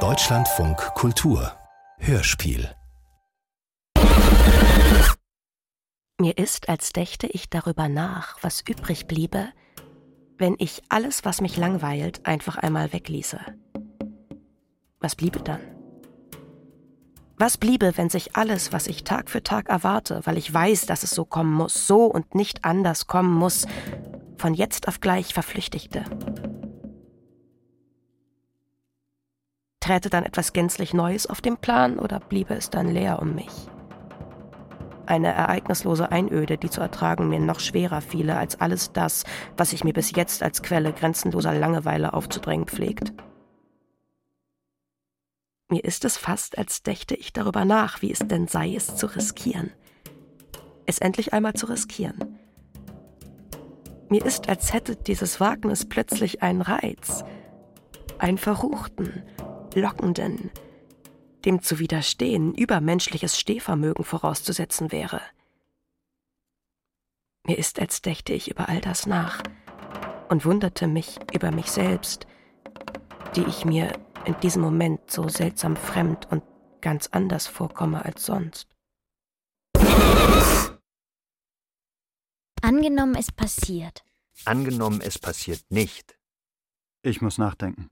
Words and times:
Deutschlandfunk 0.00 0.76
Kultur 0.94 1.50
Hörspiel 1.96 2.68
Mir 6.20 6.36
ist, 6.36 6.68
als 6.68 6.92
dächte 6.92 7.26
ich 7.26 7.48
darüber 7.48 7.88
nach, 7.88 8.36
was 8.42 8.62
übrig 8.68 9.06
bliebe, 9.06 9.48
wenn 10.36 10.56
ich 10.58 10.82
alles, 10.90 11.24
was 11.24 11.40
mich 11.40 11.56
langweilt, 11.56 12.26
einfach 12.26 12.58
einmal 12.58 12.92
wegließe. 12.92 13.40
Was 15.00 15.16
bliebe 15.16 15.40
dann? 15.40 15.60
Was 17.38 17.56
bliebe, 17.56 17.96
wenn 17.96 18.10
sich 18.10 18.36
alles, 18.36 18.74
was 18.74 18.88
ich 18.88 19.04
Tag 19.04 19.30
für 19.30 19.42
Tag 19.42 19.70
erwarte, 19.70 20.20
weil 20.24 20.36
ich 20.36 20.52
weiß, 20.52 20.84
dass 20.84 21.02
es 21.02 21.12
so 21.12 21.24
kommen 21.24 21.54
muss, 21.54 21.86
so 21.86 22.04
und 22.04 22.34
nicht 22.34 22.66
anders 22.66 23.06
kommen 23.06 23.32
muss, 23.32 23.66
von 24.36 24.52
jetzt 24.52 24.86
auf 24.86 25.00
gleich 25.00 25.32
verflüchtigte? 25.32 26.04
Träte 29.86 30.10
dann 30.10 30.24
etwas 30.24 30.52
gänzlich 30.52 30.94
Neues 30.94 31.28
auf 31.28 31.40
den 31.40 31.58
Plan 31.58 32.00
oder 32.00 32.18
bliebe 32.18 32.54
es 32.54 32.70
dann 32.70 32.88
leer 32.88 33.22
um 33.22 33.36
mich? 33.36 33.52
Eine 35.06 35.32
ereignislose 35.32 36.10
Einöde, 36.10 36.58
die 36.58 36.70
zu 36.70 36.80
ertragen 36.80 37.28
mir 37.28 37.38
noch 37.38 37.60
schwerer 37.60 38.00
fiele 38.00 38.36
als 38.36 38.60
alles 38.60 38.92
das, 38.92 39.22
was 39.56 39.70
sich 39.70 39.84
mir 39.84 39.92
bis 39.92 40.10
jetzt 40.10 40.42
als 40.42 40.64
Quelle 40.64 40.92
grenzenloser 40.92 41.54
Langeweile 41.54 42.14
aufzudrängen 42.14 42.66
pflegt. 42.66 43.12
Mir 45.68 45.84
ist 45.84 46.04
es 46.04 46.16
fast, 46.16 46.58
als 46.58 46.82
dächte 46.82 47.14
ich 47.14 47.32
darüber 47.32 47.64
nach, 47.64 48.02
wie 48.02 48.10
es 48.10 48.18
denn 48.18 48.48
sei, 48.48 48.74
es 48.74 48.96
zu 48.96 49.06
riskieren. 49.06 49.70
Es 50.84 50.98
endlich 50.98 51.32
einmal 51.32 51.54
zu 51.54 51.66
riskieren. 51.66 52.40
Mir 54.08 54.24
ist, 54.26 54.48
als 54.48 54.72
hätte 54.72 54.96
dieses 54.96 55.38
Wagnis 55.38 55.88
plötzlich 55.88 56.42
einen 56.42 56.62
Reiz, 56.62 57.22
einen 58.18 58.38
verruchten, 58.38 59.22
lockenden, 59.76 60.50
dem 61.44 61.62
zu 61.62 61.78
widerstehen 61.78 62.54
übermenschliches 62.54 63.38
Stehvermögen 63.38 64.04
vorauszusetzen 64.04 64.90
wäre. 64.90 65.20
Mir 67.46 67.58
ist, 67.58 67.78
als 67.78 68.02
dächte 68.02 68.32
ich 68.32 68.50
über 68.50 68.68
all 68.68 68.80
das 68.80 69.06
nach 69.06 69.42
und 70.28 70.44
wunderte 70.44 70.88
mich 70.88 71.18
über 71.32 71.52
mich 71.52 71.70
selbst, 71.70 72.26
die 73.36 73.44
ich 73.44 73.64
mir 73.64 73.92
in 74.24 74.38
diesem 74.40 74.62
Moment 74.62 75.08
so 75.10 75.28
seltsam 75.28 75.76
fremd 75.76 76.26
und 76.30 76.42
ganz 76.80 77.08
anders 77.12 77.46
vorkomme 77.46 78.04
als 78.04 78.26
sonst. 78.26 78.68
Angenommen, 82.62 83.14
es 83.14 83.30
passiert. 83.30 84.04
Angenommen, 84.44 85.00
es 85.00 85.18
passiert 85.18 85.62
nicht. 85.70 86.18
Ich 87.02 87.20
muss 87.20 87.38
nachdenken. 87.38 87.90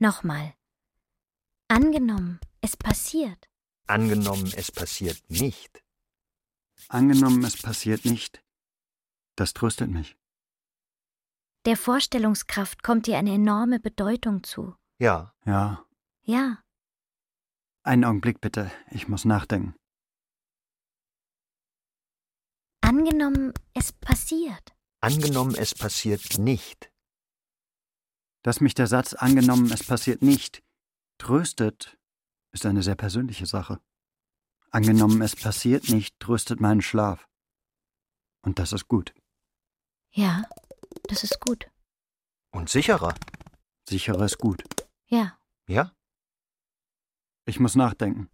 Nochmal. 0.00 0.54
Angenommen, 1.68 2.40
es 2.62 2.74
passiert. 2.76 3.50
Angenommen, 3.86 4.50
es 4.56 4.72
passiert 4.72 5.22
nicht. 5.28 5.84
Angenommen, 6.88 7.44
es 7.44 7.60
passiert 7.60 8.06
nicht. 8.06 8.42
Das 9.36 9.52
tröstet 9.52 9.90
mich. 9.90 10.16
Der 11.66 11.76
Vorstellungskraft 11.76 12.82
kommt 12.82 13.06
dir 13.06 13.18
eine 13.18 13.34
enorme 13.34 13.78
Bedeutung 13.78 14.42
zu. 14.42 14.74
Ja. 14.98 15.34
Ja. 15.44 15.84
Ja. 16.22 16.62
Einen 17.82 18.04
Augenblick 18.06 18.40
bitte. 18.40 18.70
Ich 18.90 19.06
muss 19.06 19.26
nachdenken. 19.26 19.74
Angenommen, 22.80 23.52
es 23.74 23.92
passiert. 23.92 24.74
Angenommen, 25.02 25.54
es 25.54 25.74
passiert 25.74 26.38
nicht. 26.38 26.90
Dass 28.42 28.60
mich 28.60 28.74
der 28.74 28.86
Satz 28.86 29.14
angenommen, 29.14 29.70
es 29.70 29.84
passiert 29.84 30.22
nicht 30.22 30.62
tröstet, 31.18 31.98
ist 32.52 32.66
eine 32.66 32.82
sehr 32.82 32.94
persönliche 32.94 33.46
Sache. 33.46 33.80
Angenommen, 34.70 35.20
es 35.22 35.36
passiert 35.36 35.90
nicht, 35.90 36.18
tröstet 36.20 36.60
meinen 36.60 36.80
Schlaf. 36.80 37.28
Und 38.42 38.58
das 38.58 38.72
ist 38.72 38.88
gut. 38.88 39.14
Ja, 40.12 40.44
das 41.04 41.24
ist 41.24 41.40
gut. 41.40 41.70
Und 42.50 42.70
sicherer. 42.70 43.14
Sicherer 43.88 44.24
ist 44.24 44.38
gut. 44.38 44.62
Ja. 45.06 45.38
Ja? 45.66 45.92
Ich 47.44 47.60
muss 47.60 47.74
nachdenken. 47.74 48.30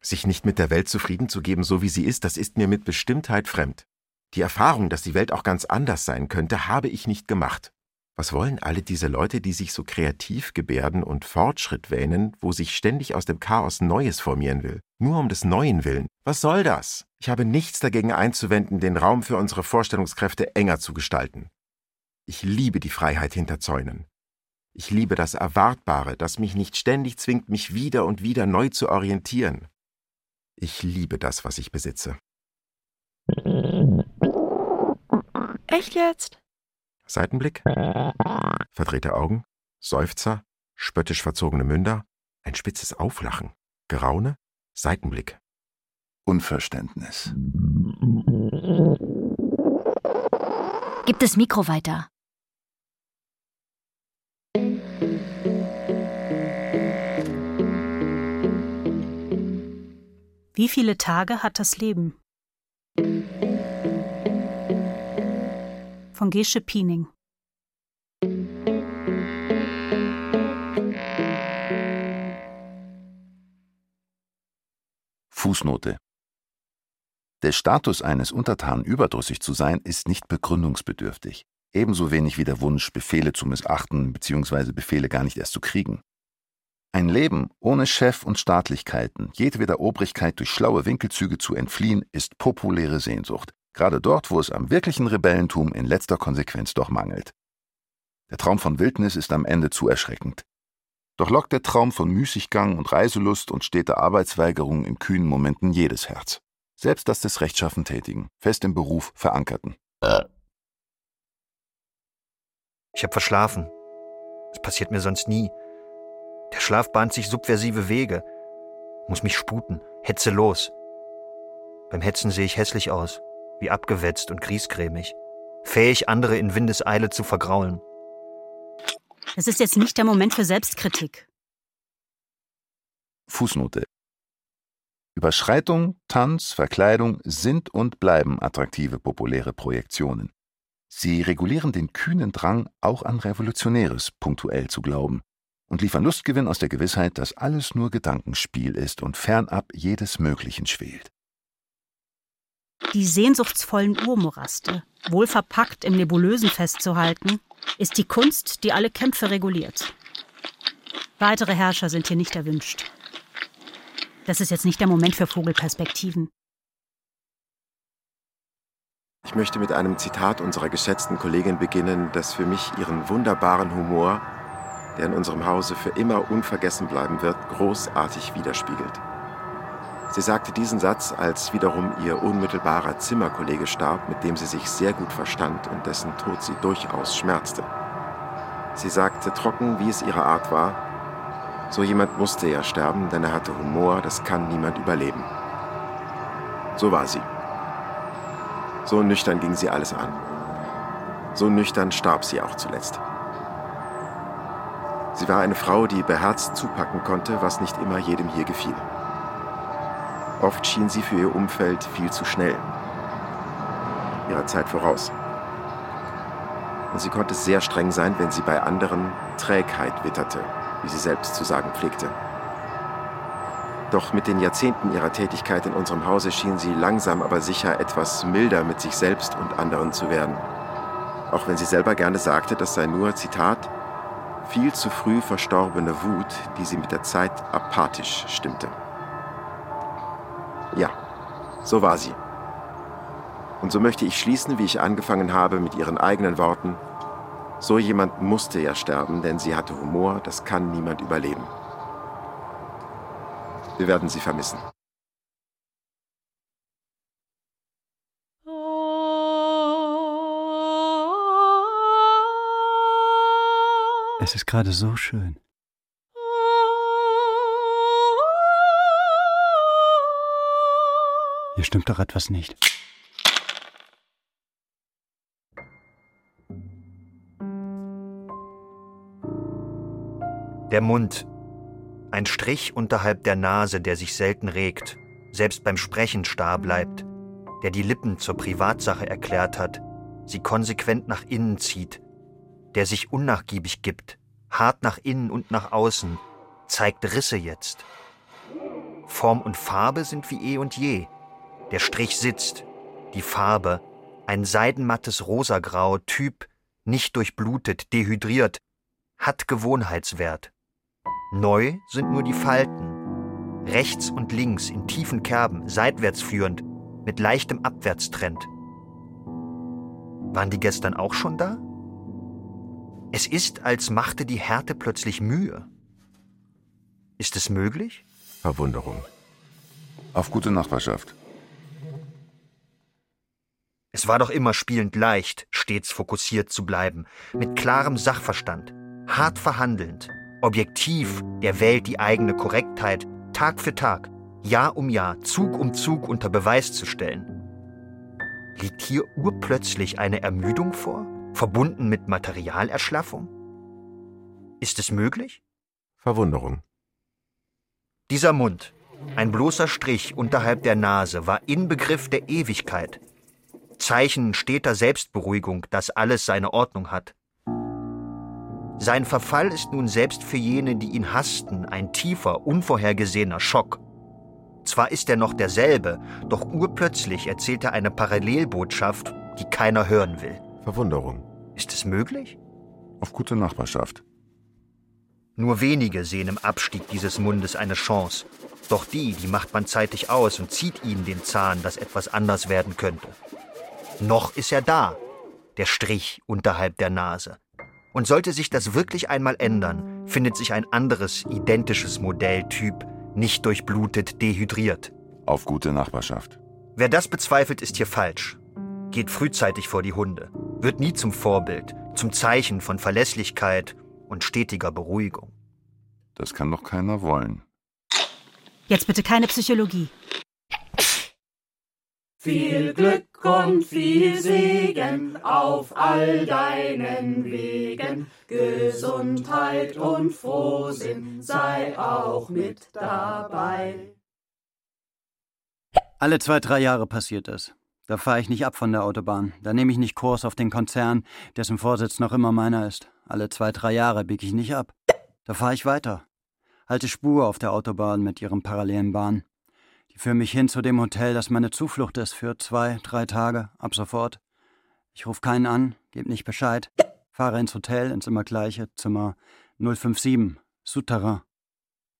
Sich 0.00 0.26
nicht 0.26 0.46
mit 0.46 0.58
der 0.58 0.70
Welt 0.70 0.88
zufrieden 0.88 1.28
zu 1.28 1.42
geben, 1.42 1.62
so 1.62 1.82
wie 1.82 1.88
sie 1.88 2.04
ist, 2.04 2.24
das 2.24 2.36
ist 2.36 2.56
mir 2.56 2.68
mit 2.68 2.84
Bestimmtheit 2.84 3.48
fremd. 3.48 3.86
Die 4.34 4.42
Erfahrung, 4.42 4.88
dass 4.90 5.02
die 5.02 5.14
Welt 5.14 5.32
auch 5.32 5.42
ganz 5.42 5.64
anders 5.64 6.04
sein 6.04 6.28
könnte, 6.28 6.68
habe 6.68 6.88
ich 6.88 7.06
nicht 7.06 7.26
gemacht. 7.26 7.72
Was 8.16 8.32
wollen 8.32 8.58
alle 8.58 8.82
diese 8.82 9.08
Leute, 9.08 9.40
die 9.40 9.52
sich 9.52 9.72
so 9.72 9.82
kreativ 9.82 10.52
gebärden 10.52 11.02
und 11.02 11.24
Fortschritt 11.24 11.90
wähnen, 11.90 12.36
wo 12.40 12.52
sich 12.52 12.76
ständig 12.76 13.14
aus 13.14 13.24
dem 13.24 13.40
Chaos 13.40 13.80
Neues 13.80 14.20
formieren 14.20 14.62
will? 14.62 14.80
Nur 14.98 15.18
um 15.18 15.28
des 15.28 15.44
Neuen 15.44 15.84
willen. 15.84 16.06
Was 16.24 16.40
soll 16.40 16.62
das? 16.62 17.06
Ich 17.18 17.28
habe 17.28 17.44
nichts 17.44 17.80
dagegen 17.80 18.12
einzuwenden, 18.12 18.78
den 18.78 18.96
Raum 18.96 19.22
für 19.22 19.36
unsere 19.36 19.62
Vorstellungskräfte 19.62 20.54
enger 20.54 20.78
zu 20.78 20.92
gestalten. 20.92 21.48
Ich 22.26 22.42
liebe 22.42 22.78
die 22.78 22.90
Freiheit 22.90 23.34
hinter 23.34 23.58
Zäunen. 23.58 24.04
Ich 24.74 24.90
liebe 24.90 25.14
das 25.14 25.34
Erwartbare, 25.34 26.16
das 26.16 26.38
mich 26.38 26.54
nicht 26.54 26.76
ständig 26.76 27.16
zwingt, 27.18 27.48
mich 27.48 27.74
wieder 27.74 28.04
und 28.04 28.22
wieder 28.22 28.46
neu 28.46 28.68
zu 28.68 28.88
orientieren. 28.88 29.66
Ich 30.56 30.82
liebe 30.82 31.18
das, 31.18 31.44
was 31.44 31.58
ich 31.58 31.72
besitze. 31.72 32.16
Echt 35.70 35.94
jetzt? 35.94 36.42
Seitenblick, 37.06 37.62
verdrehte 38.72 39.14
Augen, 39.14 39.44
Seufzer, 39.78 40.44
spöttisch 40.74 41.22
verzogene 41.22 41.62
Münder, 41.62 42.04
ein 42.42 42.56
spitzes 42.56 42.92
Auflachen, 42.92 43.52
Geraune, 43.86 44.36
Seitenblick. 44.74 45.38
Unverständnis. 46.24 47.32
Gib 51.06 51.18
das 51.20 51.36
Mikro 51.36 51.68
weiter. 51.68 52.08
Wie 60.52 60.68
viele 60.68 60.98
Tage 60.98 61.42
hat 61.42 61.58
das 61.58 61.78
Leben? 61.78 62.19
Von 66.20 66.28
Gesche 66.28 66.60
Piening. 66.60 67.06
Fußnote. 75.30 75.96
Der 77.42 77.52
Status 77.52 78.02
eines 78.02 78.32
Untertanen 78.32 78.84
überdrüssig 78.84 79.40
zu 79.40 79.54
sein, 79.54 79.80
ist 79.82 80.08
nicht 80.08 80.28
begründungsbedürftig. 80.28 81.46
Ebenso 81.72 82.10
wenig 82.10 82.36
wie 82.36 82.44
der 82.44 82.60
Wunsch, 82.60 82.92
Befehle 82.92 83.32
zu 83.32 83.46
missachten 83.46 84.12
bzw. 84.12 84.72
Befehle 84.72 85.08
gar 85.08 85.24
nicht 85.24 85.38
erst 85.38 85.54
zu 85.54 85.60
kriegen. 85.60 86.02
Ein 86.92 87.08
Leben 87.08 87.48
ohne 87.60 87.86
Chef 87.86 88.24
und 88.24 88.38
Staatlichkeiten, 88.38 89.30
jedweder 89.32 89.80
Obrigkeit 89.80 90.38
durch 90.38 90.50
schlaue 90.50 90.84
Winkelzüge 90.84 91.38
zu 91.38 91.54
entfliehen, 91.54 92.04
ist 92.12 92.36
populäre 92.36 93.00
Sehnsucht, 93.00 93.54
gerade 93.72 94.00
dort, 94.00 94.30
wo 94.30 94.40
es 94.40 94.50
am 94.50 94.70
wirklichen 94.70 95.06
Rebellentum 95.06 95.72
in 95.72 95.86
letzter 95.86 96.16
Konsequenz 96.16 96.74
doch 96.74 96.88
mangelt. 96.88 97.32
Der 98.30 98.38
Traum 98.38 98.58
von 98.58 98.78
Wildnis 98.78 99.16
ist 99.16 99.32
am 99.32 99.44
Ende 99.44 99.70
zu 99.70 99.88
erschreckend. 99.88 100.42
Doch 101.16 101.30
lockt 101.30 101.52
der 101.52 101.62
Traum 101.62 101.92
von 101.92 102.08
Müßiggang 102.08 102.78
und 102.78 102.92
Reiselust 102.92 103.50
und 103.50 103.64
steter 103.64 103.98
Arbeitsweigerung 103.98 104.84
in 104.84 104.98
kühnen 104.98 105.26
Momenten 105.26 105.72
jedes 105.72 106.08
Herz. 106.08 106.40
Selbst 106.76 107.08
das 107.08 107.20
des 107.20 107.42
rechtschaffen 107.42 107.84
Tätigen, 107.84 108.28
fest 108.38 108.64
im 108.64 108.72
Beruf 108.72 109.12
verankerten. 109.14 109.76
Ich 112.94 113.02
habe 113.02 113.12
verschlafen. 113.12 113.70
Es 114.52 114.62
passiert 114.62 114.90
mir 114.90 115.00
sonst 115.00 115.28
nie. 115.28 115.50
Der 116.52 116.60
Schlaf 116.60 116.90
bahnt 116.90 117.12
sich 117.12 117.28
subversive 117.28 117.88
Wege. 117.88 118.24
Muss 119.08 119.22
mich 119.22 119.36
sputen, 119.36 119.82
hetze 120.02 120.30
los. 120.30 120.72
Beim 121.90 122.00
Hetzen 122.00 122.30
sehe 122.30 122.44
ich 122.44 122.56
hässlich 122.56 122.90
aus, 122.90 123.20
wie 123.60 123.70
abgewetzt 123.70 124.30
und 124.30 124.40
griesgrämig. 124.40 125.12
Fähig, 125.64 126.08
andere 126.08 126.38
in 126.38 126.54
Windeseile 126.54 127.10
zu 127.10 127.22
vergraulen. 127.22 127.80
Es 129.36 129.46
ist 129.46 129.60
jetzt 129.60 129.76
nicht 129.76 129.96
der 129.96 130.04
Moment 130.04 130.34
für 130.34 130.44
Selbstkritik. 130.44 131.28
Fußnote. 133.28 133.84
Überschreitung, 135.14 136.00
Tanz, 136.08 136.52
Verkleidung 136.52 137.20
sind 137.24 137.72
und 137.72 138.00
bleiben 138.00 138.40
attraktive 138.40 138.98
populäre 138.98 139.52
Projektionen. 139.52 140.32
Sie 140.88 141.22
regulieren 141.22 141.72
den 141.72 141.92
kühnen 141.92 142.32
Drang, 142.32 142.68
auch 142.80 143.02
an 143.02 143.20
Revolutionäres 143.20 144.10
punktuell 144.10 144.68
zu 144.68 144.82
glauben 144.82 145.22
und 145.68 145.82
liefern 145.82 146.02
Lustgewinn 146.04 146.48
aus 146.48 146.58
der 146.58 146.68
Gewissheit, 146.68 147.16
dass 147.18 147.36
alles 147.36 147.74
nur 147.74 147.90
Gedankenspiel 147.90 148.74
ist 148.76 149.02
und 149.02 149.16
fernab 149.16 149.66
jedes 149.72 150.18
Möglichen 150.18 150.66
schwelt. 150.66 151.10
Die 152.92 153.06
sehnsuchtsvollen 153.06 153.96
Urmoraste, 154.06 154.82
wohl 155.08 155.26
verpackt 155.26 155.84
im 155.84 155.96
Nebulösen 155.96 156.48
festzuhalten, 156.48 157.40
ist 157.78 157.98
die 157.98 158.04
Kunst, 158.04 158.64
die 158.64 158.72
alle 158.72 158.90
Kämpfe 158.90 159.30
reguliert. 159.30 159.94
Weitere 161.18 161.54
Herrscher 161.54 161.88
sind 161.88 162.08
hier 162.08 162.16
nicht 162.16 162.34
erwünscht. 162.34 162.90
Das 164.26 164.40
ist 164.40 164.50
jetzt 164.50 164.64
nicht 164.64 164.80
der 164.80 164.86
Moment 164.86 165.14
für 165.14 165.26
Vogelperspektiven. 165.26 166.30
Ich 169.26 169.34
möchte 169.34 169.58
mit 169.58 169.70
einem 169.70 169.98
Zitat 169.98 170.40
unserer 170.40 170.68
geschätzten 170.68 171.18
Kollegin 171.18 171.58
beginnen, 171.58 172.10
das 172.12 172.34
für 172.34 172.46
mich 172.46 172.72
ihren 172.78 173.08
wunderbaren 173.08 173.74
Humor, 173.74 174.20
der 174.98 175.06
in 175.06 175.14
unserem 175.14 175.46
Hause 175.46 175.76
für 175.76 175.90
immer 175.90 176.30
unvergessen 176.30 176.88
bleiben 176.88 177.22
wird, 177.22 177.36
großartig 177.50 178.34
widerspiegelt. 178.34 179.00
Sie 180.12 180.20
sagte 180.22 180.50
diesen 180.50 180.80
Satz, 180.80 181.14
als 181.16 181.52
wiederum 181.52 181.92
ihr 182.04 182.20
unmittelbarer 182.20 182.98
Zimmerkollege 182.98 183.68
starb, 183.68 184.08
mit 184.08 184.24
dem 184.24 184.36
sie 184.36 184.46
sich 184.46 184.68
sehr 184.68 184.92
gut 184.92 185.12
verstand 185.12 185.68
und 185.68 185.86
dessen 185.86 186.16
Tod 186.16 186.42
sie 186.42 186.56
durchaus 186.60 187.16
schmerzte. 187.16 187.62
Sie 188.74 188.88
sagte 188.88 189.32
trocken, 189.32 189.78
wie 189.78 189.88
es 189.88 190.02
ihre 190.02 190.24
Art 190.24 190.50
war, 190.50 190.74
so 191.70 191.84
jemand 191.84 192.18
musste 192.18 192.48
ja 192.48 192.64
sterben, 192.64 193.08
denn 193.10 193.22
er 193.22 193.32
hatte 193.32 193.56
Humor, 193.56 194.00
das 194.02 194.24
kann 194.24 194.48
niemand 194.48 194.78
überleben. 194.78 195.22
So 196.74 196.90
war 196.90 197.06
sie. 197.06 197.22
So 198.84 199.04
nüchtern 199.04 199.38
ging 199.38 199.54
sie 199.54 199.70
alles 199.70 199.94
an. 199.94 200.12
So 201.34 201.48
nüchtern 201.48 201.92
starb 201.92 202.24
sie 202.24 202.40
auch 202.40 202.56
zuletzt. 202.56 202.98
Sie 205.14 205.28
war 205.28 205.40
eine 205.40 205.54
Frau, 205.54 205.86
die 205.86 206.02
beherzt 206.02 206.56
zupacken 206.56 207.04
konnte, 207.04 207.40
was 207.40 207.60
nicht 207.60 207.78
immer 207.78 207.98
jedem 207.98 208.28
hier 208.30 208.44
gefiel. 208.44 208.74
Oft 210.40 210.66
schien 210.66 210.88
sie 210.88 211.02
für 211.02 211.16
ihr 211.16 211.34
Umfeld 211.34 211.84
viel 211.84 212.10
zu 212.10 212.24
schnell, 212.24 212.56
ihrer 214.30 214.46
Zeit 214.46 214.68
voraus. 214.68 215.12
Und 216.92 217.00
sie 217.00 217.10
konnte 217.10 217.34
sehr 217.34 217.60
streng 217.60 217.90
sein, 217.90 218.14
wenn 218.18 218.30
sie 218.30 218.40
bei 218.40 218.62
anderen 218.62 219.12
Trägheit 219.36 220.02
witterte, 220.02 220.40
wie 220.82 220.88
sie 220.88 220.98
selbst 220.98 221.34
zu 221.34 221.44
sagen 221.44 221.70
pflegte. 221.74 222.08
Doch 223.90 224.12
mit 224.12 224.28
den 224.28 224.40
Jahrzehnten 224.40 224.92
ihrer 224.92 225.12
Tätigkeit 225.12 225.66
in 225.66 225.74
unserem 225.74 226.06
Hause 226.06 226.32
schien 226.32 226.58
sie 226.58 226.72
langsam 226.72 227.22
aber 227.22 227.40
sicher 227.40 227.78
etwas 227.80 228.24
milder 228.24 228.64
mit 228.64 228.80
sich 228.80 228.96
selbst 228.96 229.36
und 229.36 229.58
anderen 229.58 229.92
zu 229.92 230.10
werden. 230.10 230.36
Auch 231.32 231.48
wenn 231.48 231.56
sie 231.56 231.64
selber 231.64 231.94
gerne 231.94 232.18
sagte, 232.18 232.54
das 232.56 232.74
sei 232.74 232.86
nur, 232.86 233.14
Zitat, 233.14 233.68
viel 234.48 234.72
zu 234.72 234.90
früh 234.90 235.20
verstorbene 235.20 236.02
Wut, 236.02 236.34
die 236.56 236.64
sie 236.64 236.76
mit 236.76 236.92
der 236.92 237.02
Zeit 237.02 237.32
apathisch 237.52 238.24
stimmte. 238.28 238.68
Ja, 240.76 240.90
so 241.64 241.82
war 241.82 241.98
sie. 241.98 242.14
Und 243.60 243.72
so 243.72 243.80
möchte 243.80 244.04
ich 244.04 244.18
schließen, 244.18 244.58
wie 244.58 244.64
ich 244.64 244.80
angefangen 244.80 245.32
habe, 245.32 245.60
mit 245.60 245.74
ihren 245.74 245.98
eigenen 245.98 246.38
Worten. 246.38 246.76
So 247.58 247.78
jemand 247.78 248.22
musste 248.22 248.60
ja 248.60 248.74
sterben, 248.74 249.20
denn 249.20 249.38
sie 249.38 249.54
hatte 249.54 249.78
Humor, 249.78 250.20
das 250.24 250.44
kann 250.44 250.70
niemand 250.70 251.00
überleben. 251.00 251.46
Wir 253.76 253.86
werden 253.86 254.08
sie 254.08 254.20
vermissen. 254.20 254.58
Es 264.22 264.34
ist 264.34 264.46
gerade 264.46 264.72
so 264.72 264.96
schön. 264.96 265.38
Hier 271.60 271.66
stimmt 271.66 271.90
doch 271.90 271.98
etwas 271.98 272.30
nicht. 272.30 272.56
Der 280.70 280.80
Mund. 280.80 281.26
Ein 282.12 282.24
Strich 282.24 282.74
unterhalb 282.74 283.24
der 283.24 283.36
Nase, 283.36 283.82
der 283.82 283.96
sich 283.96 284.16
selten 284.16 284.48
regt, 284.48 284.96
selbst 285.32 285.62
beim 285.62 285.76
Sprechen 285.76 286.24
starr 286.24 286.58
bleibt, 286.58 287.04
der 287.62 287.70
die 287.70 287.82
Lippen 287.82 288.18
zur 288.18 288.38
Privatsache 288.38 289.06
erklärt 289.06 289.58
hat, 289.58 289.82
sie 290.24 290.40
konsequent 290.40 291.08
nach 291.08 291.24
innen 291.24 291.58
zieht, 291.58 292.00
der 292.74 292.86
sich 292.86 293.12
unnachgiebig 293.12 293.82
gibt, 293.82 294.18
hart 294.50 294.82
nach 294.82 294.96
innen 294.96 295.30
und 295.30 295.50
nach 295.50 295.72
außen, 295.72 296.18
zeigt 296.68 297.04
Risse 297.04 297.36
jetzt. 297.36 297.84
Form 299.06 299.42
und 299.42 299.58
Farbe 299.58 300.04
sind 300.04 300.30
wie 300.30 300.54
eh 300.54 300.56
und 300.56 300.78
je, 300.78 301.06
der 301.70 301.78
Strich 301.78 302.16
sitzt, 302.16 302.64
die 303.14 303.22
Farbe, 303.22 303.80
ein 304.26 304.44
seidenmattes 304.44 305.26
Rosagrau, 305.26 305.98
Typ, 305.98 306.48
nicht 306.84 307.16
durchblutet, 307.16 307.92
dehydriert, 307.92 308.58
hat 309.18 309.48
Gewohnheitswert. 309.48 310.52
Neu 311.32 311.74
sind 311.88 312.10
nur 312.10 312.22
die 312.22 312.32
Falten, 312.32 313.64
rechts 313.66 314.10
und 314.10 314.32
links 314.32 314.70
in 314.70 314.86
tiefen 314.86 315.22
Kerben, 315.22 315.68
seitwärts 315.68 316.22
führend, 316.22 316.64
mit 317.04 317.20
leichtem 317.20 317.64
Abwärtstrend. 317.64 318.44
Waren 320.32 320.50
die 320.50 320.60
gestern 320.60 320.94
auch 320.94 321.14
schon 321.14 321.38
da? 321.38 321.58
Es 323.12 323.26
ist, 323.26 323.62
als 323.62 323.90
machte 323.90 324.24
die 324.24 324.38
Härte 324.38 324.74
plötzlich 324.74 325.20
Mühe. 325.20 325.66
Ist 327.18 327.36
es 327.36 327.50
möglich? 327.50 328.04
Verwunderung. 328.40 329.04
Auf 330.14 330.30
gute 330.30 330.50
Nachbarschaft. 330.50 331.14
Es 334.00 334.08
war 334.08 334.18
doch 334.18 334.30
immer 334.30 334.54
spielend 334.54 334.96
leicht, 334.96 335.46
stets 335.50 335.92
fokussiert 335.92 336.50
zu 336.50 336.64
bleiben, 336.64 337.04
mit 337.34 337.54
klarem 337.54 337.98
Sachverstand, 337.98 338.72
hart 339.06 339.38
verhandelnd, 339.38 340.08
objektiv 340.40 341.20
der 341.42 341.60
Welt 341.60 341.86
die 341.86 342.00
eigene 342.00 342.34
Korrektheit 342.34 343.06
Tag 343.34 343.60
für 343.60 343.74
Tag, 343.74 344.08
Jahr 344.42 344.78
um 344.78 344.88
Jahr, 344.88 345.20
Zug 345.20 345.52
um 345.58 345.74
Zug 345.74 346.08
unter 346.08 346.30
Beweis 346.30 346.72
zu 346.72 346.86
stellen. 346.86 347.26
Liegt 348.58 348.80
hier 348.80 349.04
urplötzlich 349.18 349.98
eine 349.98 350.22
Ermüdung 350.22 350.72
vor, 350.72 351.06
verbunden 351.34 351.90
mit 351.90 352.08
Materialerschlaffung? 352.08 353.28
Ist 354.60 354.78
es 354.78 354.90
möglich? 354.90 355.42
Verwunderung. 355.98 356.62
Dieser 358.10 358.32
Mund, 358.32 358.72
ein 359.16 359.30
bloßer 359.30 359.68
Strich 359.68 360.16
unterhalb 360.16 360.62
der 360.62 360.74
Nase, 360.74 361.26
war 361.26 361.42
Inbegriff 361.46 362.08
der 362.08 362.30
Ewigkeit, 362.30 362.98
Zeichen 363.80 364.34
steter 364.34 364.74
Selbstberuhigung, 364.74 365.66
dass 365.70 365.90
alles 365.90 366.26
seine 366.26 366.52
Ordnung 366.52 366.90
hat. 366.90 367.14
Sein 368.78 369.04
Verfall 369.04 369.48
ist 369.48 369.72
nun 369.72 369.88
selbst 369.88 370.22
für 370.22 370.36
jene, 370.36 370.76
die 370.76 370.90
ihn 370.90 371.12
hassten, 371.12 371.66
ein 371.66 371.92
tiefer, 371.92 372.46
unvorhergesehener 372.46 373.40
Schock. 373.40 373.80
Zwar 374.64 374.92
ist 374.92 375.10
er 375.10 375.16
noch 375.16 375.34
derselbe, 375.34 376.00
doch 376.28 376.46
urplötzlich 376.46 377.26
erzählt 377.26 377.64
er 377.64 377.72
eine 377.72 377.90
Parallelbotschaft, 377.90 379.14
die 379.38 379.44
keiner 379.44 379.88
hören 379.88 380.20
will. 380.22 380.40
Verwunderung. 380.62 381.22
Ist 381.56 381.72
es 381.72 381.84
möglich? 381.84 382.38
Auf 383.00 383.12
gute 383.12 383.36
Nachbarschaft. 383.36 384.04
Nur 385.36 385.60
wenige 385.60 386.04
sehen 386.04 386.28
im 386.28 386.38
Abstieg 386.38 386.86
dieses 386.88 387.18
Mundes 387.18 387.56
eine 387.56 387.74
Chance. 387.74 388.26
Doch 388.68 388.84
die, 388.84 389.14
die 389.14 389.26
macht 389.26 389.52
man 389.52 389.66
zeitig 389.66 390.10
aus 390.10 390.38
und 390.38 390.50
zieht 390.50 390.84
ihnen 390.84 391.04
den 391.04 391.24
Zahn, 391.24 391.62
dass 391.62 391.76
etwas 391.76 392.08
anders 392.08 392.48
werden 392.48 392.76
könnte. 392.76 393.08
Noch 394.00 394.34
ist 394.34 394.50
er 394.50 394.62
da, 394.62 394.96
der 395.58 395.66
Strich 395.66 396.22
unterhalb 396.26 396.78
der 396.78 396.88
Nase. 396.88 397.38
Und 397.92 398.06
sollte 398.06 398.32
sich 398.32 398.48
das 398.48 398.72
wirklich 398.72 399.10
einmal 399.10 399.36
ändern, 399.38 400.06
findet 400.06 400.36
sich 400.36 400.54
ein 400.54 400.64
anderes, 400.72 401.24
identisches 401.28 401.98
Modelltyp, 401.98 402.86
nicht 403.14 403.44
durchblutet, 403.44 404.22
dehydriert. 404.22 404.92
Auf 405.26 405.44
gute 405.44 405.72
Nachbarschaft. 405.72 406.38
Wer 406.76 406.88
das 406.88 407.08
bezweifelt, 407.08 407.60
ist 407.60 407.76
hier 407.76 407.86
falsch. 407.86 408.38
Geht 408.90 409.10
frühzeitig 409.10 409.68
vor 409.68 409.82
die 409.82 409.92
Hunde, 409.92 410.30
wird 410.60 410.80
nie 410.80 410.94
zum 410.94 411.12
Vorbild, 411.12 411.74
zum 411.94 412.12
Zeichen 412.12 412.62
von 412.62 412.78
Verlässlichkeit 412.78 413.76
und 414.08 414.24
stetiger 414.24 414.72
Beruhigung. 414.72 415.32
Das 416.14 416.32
kann 416.32 416.50
doch 416.50 416.62
keiner 416.62 417.02
wollen. 417.02 417.42
Jetzt 418.66 418.86
bitte 418.86 419.02
keine 419.02 419.26
Psychologie. 419.26 419.88
Viel 422.22 422.74
Glück 422.74 423.24
und 423.24 423.64
viel 423.64 424.20
Segen 424.20 425.16
auf 425.22 425.74
all 425.74 426.26
deinen 426.26 427.24
Wegen. 427.24 428.10
Gesundheit 428.26 429.78
und 429.78 430.10
Frohsinn 430.10 431.22
sei 431.22 431.78
auch 431.78 432.28
mit 432.28 432.68
dabei. 432.74 433.94
Alle 435.98 436.18
zwei, 436.18 436.40
drei 436.40 436.58
Jahre 436.58 436.86
passiert 436.86 437.26
das. 437.26 437.54
Da 437.86 437.96
fahre 437.96 438.20
ich 438.20 438.28
nicht 438.28 438.44
ab 438.44 438.54
von 438.54 438.70
der 438.70 438.84
Autobahn. 438.84 439.32
Da 439.40 439.54
nehme 439.54 439.72
ich 439.72 439.78
nicht 439.78 439.94
Kurs 439.94 440.26
auf 440.26 440.34
den 440.34 440.50
Konzern, 440.50 441.06
dessen 441.36 441.56
Vorsitz 441.56 442.00
noch 442.00 442.12
immer 442.12 442.32
meiner 442.32 442.66
ist. 442.66 442.90
Alle 443.08 443.30
zwei, 443.30 443.50
drei 443.50 443.72
Jahre 443.72 444.04
biege 444.04 444.26
ich 444.26 444.34
nicht 444.34 444.54
ab. 444.54 444.74
Da 445.24 445.32
fahre 445.32 445.54
ich 445.54 445.64
weiter. 445.64 446.04
Halte 446.68 446.86
Spur 446.86 447.26
auf 447.26 447.38
der 447.38 447.54
Autobahn 447.54 448.02
mit 448.02 448.20
ihren 448.20 448.42
parallelen 448.42 448.92
Bahnen. 448.92 449.24
Führ 450.00 450.14
mich 450.14 450.30
hin 450.32 450.48
zu 450.48 450.62
dem 450.62 450.80
Hotel, 450.80 451.12
das 451.12 451.28
meine 451.28 451.50
Zuflucht 451.50 451.98
ist, 451.98 452.14
für 452.14 452.38
zwei, 452.38 452.78
drei 452.82 453.04
Tage, 453.04 453.50
ab 453.58 453.74
sofort. 453.74 454.18
Ich 454.94 455.06
ruf 455.06 455.20
keinen 455.20 455.44
an, 455.44 455.74
geb 455.90 456.06
nicht 456.06 456.24
Bescheid. 456.24 456.72
Fahre 457.10 457.38
ins 457.38 457.54
Hotel, 457.54 457.90
ins 457.90 458.06
immer 458.06 458.24
gleiche, 458.24 458.74
Zimmer 458.76 459.14
057, 459.58 460.40
Souterrain. 460.64 461.20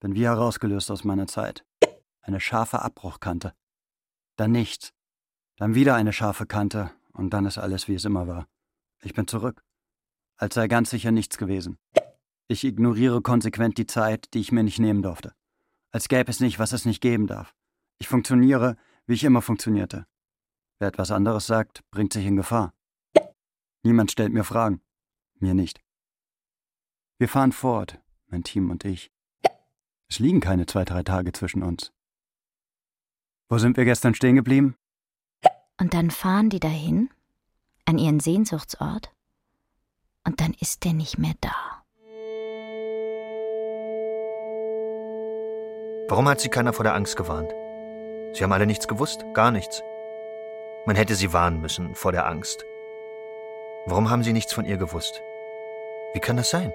Bin 0.01 0.15
wie 0.15 0.25
herausgelöst 0.25 0.91
aus 0.91 1.05
meiner 1.05 1.27
Zeit. 1.27 1.67
Eine 2.23 2.41
scharfe 2.41 2.81
Abbruchkante. 2.81 3.53
Dann 4.37 4.53
nichts. 4.53 4.95
Dann 5.57 5.75
wieder 5.75 5.95
eine 5.95 6.15
scharfe 6.15 6.47
Kante, 6.47 6.91
und 7.13 7.35
dann 7.35 7.45
ist 7.45 7.59
alles, 7.59 7.87
wie 7.87 7.97
es 7.97 8.07
immer 8.07 8.27
war. 8.27 8.49
Ich 9.03 9.13
bin 9.13 9.27
zurück. 9.27 9.63
Als 10.39 10.55
sei 10.55 10.69
ganz 10.69 10.89
sicher 10.89 11.11
nichts 11.11 11.37
gewesen. 11.37 11.77
Ich 12.49 12.65
ignoriere 12.65 13.21
konsequent 13.21 13.77
die 13.77 13.87
Zeit, 13.87 14.33
die 14.33 14.41
ich 14.41 14.53
mir 14.53 14.63
nicht 14.63 14.79
nehmen 14.79 15.03
durfte. 15.03 15.35
Als 15.91 16.09
gäbe 16.09 16.31
es 16.31 16.41
nicht, 16.41 16.59
was 16.59 16.73
es 16.73 16.87
nicht 16.87 17.03
geben 17.03 17.27
darf. 17.27 17.55
Ich 18.01 18.09
funktioniere, 18.09 18.77
wie 19.07 19.13
ich 19.13 19.25
immer 19.25 19.43
funktionierte. 19.43 20.07
Wer 20.79 20.89
etwas 20.89 21.11
anderes 21.11 21.47
sagt, 21.47 21.83
bringt 21.91 22.13
sich 22.15 22.25
in 22.25 22.37
Gefahr. 22.37 22.73
Niemand 23.83 24.11
stellt 24.11 24.33
mir 24.33 24.45
Fragen. 24.45 24.81
Mir 25.39 25.55
nicht. 25.55 25.81
Wir 27.19 27.29
fahren 27.29 27.53
fort, 27.53 28.01
mein 28.29 28.43
Team 28.43 28.71
und 28.71 28.85
ich. 28.87 29.13
Es 30.09 30.19
liegen 30.19 30.41
keine 30.41 30.65
zwei, 30.65 30.85
drei 30.85 31.03
Tage 31.03 31.33
zwischen 31.33 31.63
uns. 31.63 31.93
Wo 33.51 33.59
sind 33.59 33.77
wir 33.77 33.85
gestern 33.85 34.15
stehen 34.15 34.37
geblieben? 34.37 34.77
Und 35.79 35.93
dann 35.93 36.11
fahren 36.11 36.49
die 36.49 36.61
dahin, 36.61 37.11
an 37.85 37.99
ihren 37.99 38.21
Sehnsuchtsort, 38.21 39.15
und 40.25 40.41
dann 40.41 40.55
ist 40.55 40.85
der 40.85 40.95
nicht 40.95 41.19
mehr 41.19 41.35
da. 41.41 41.85
Warum 46.09 46.29
hat 46.29 46.41
sie 46.41 46.49
keiner 46.49 46.73
vor 46.73 46.85
der 46.85 46.95
Angst 46.95 47.17
gewarnt? 47.17 47.53
Sie 48.33 48.43
haben 48.45 48.53
alle 48.53 48.67
nichts 48.67 48.89
gewusst, 48.89 49.25
gar 49.35 49.51
nichts. 49.51 49.83
Man 50.87 50.97
hätte 50.97 51.15
sie 51.15 51.33
warnen 51.33 51.61
müssen 51.61 51.95
vor 51.95 52.13
der 52.13 52.27
Angst. 52.27 52.65
Warum 53.87 54.11
haben 54.11 54.23
sie 54.23 54.33
nichts 54.33 54.53
von 54.53 54.65
ihr 54.65 54.77
gewusst? 54.77 55.21
Wie 56.15 56.21
kann 56.21 56.37
das 56.37 56.51
sein? 56.51 56.73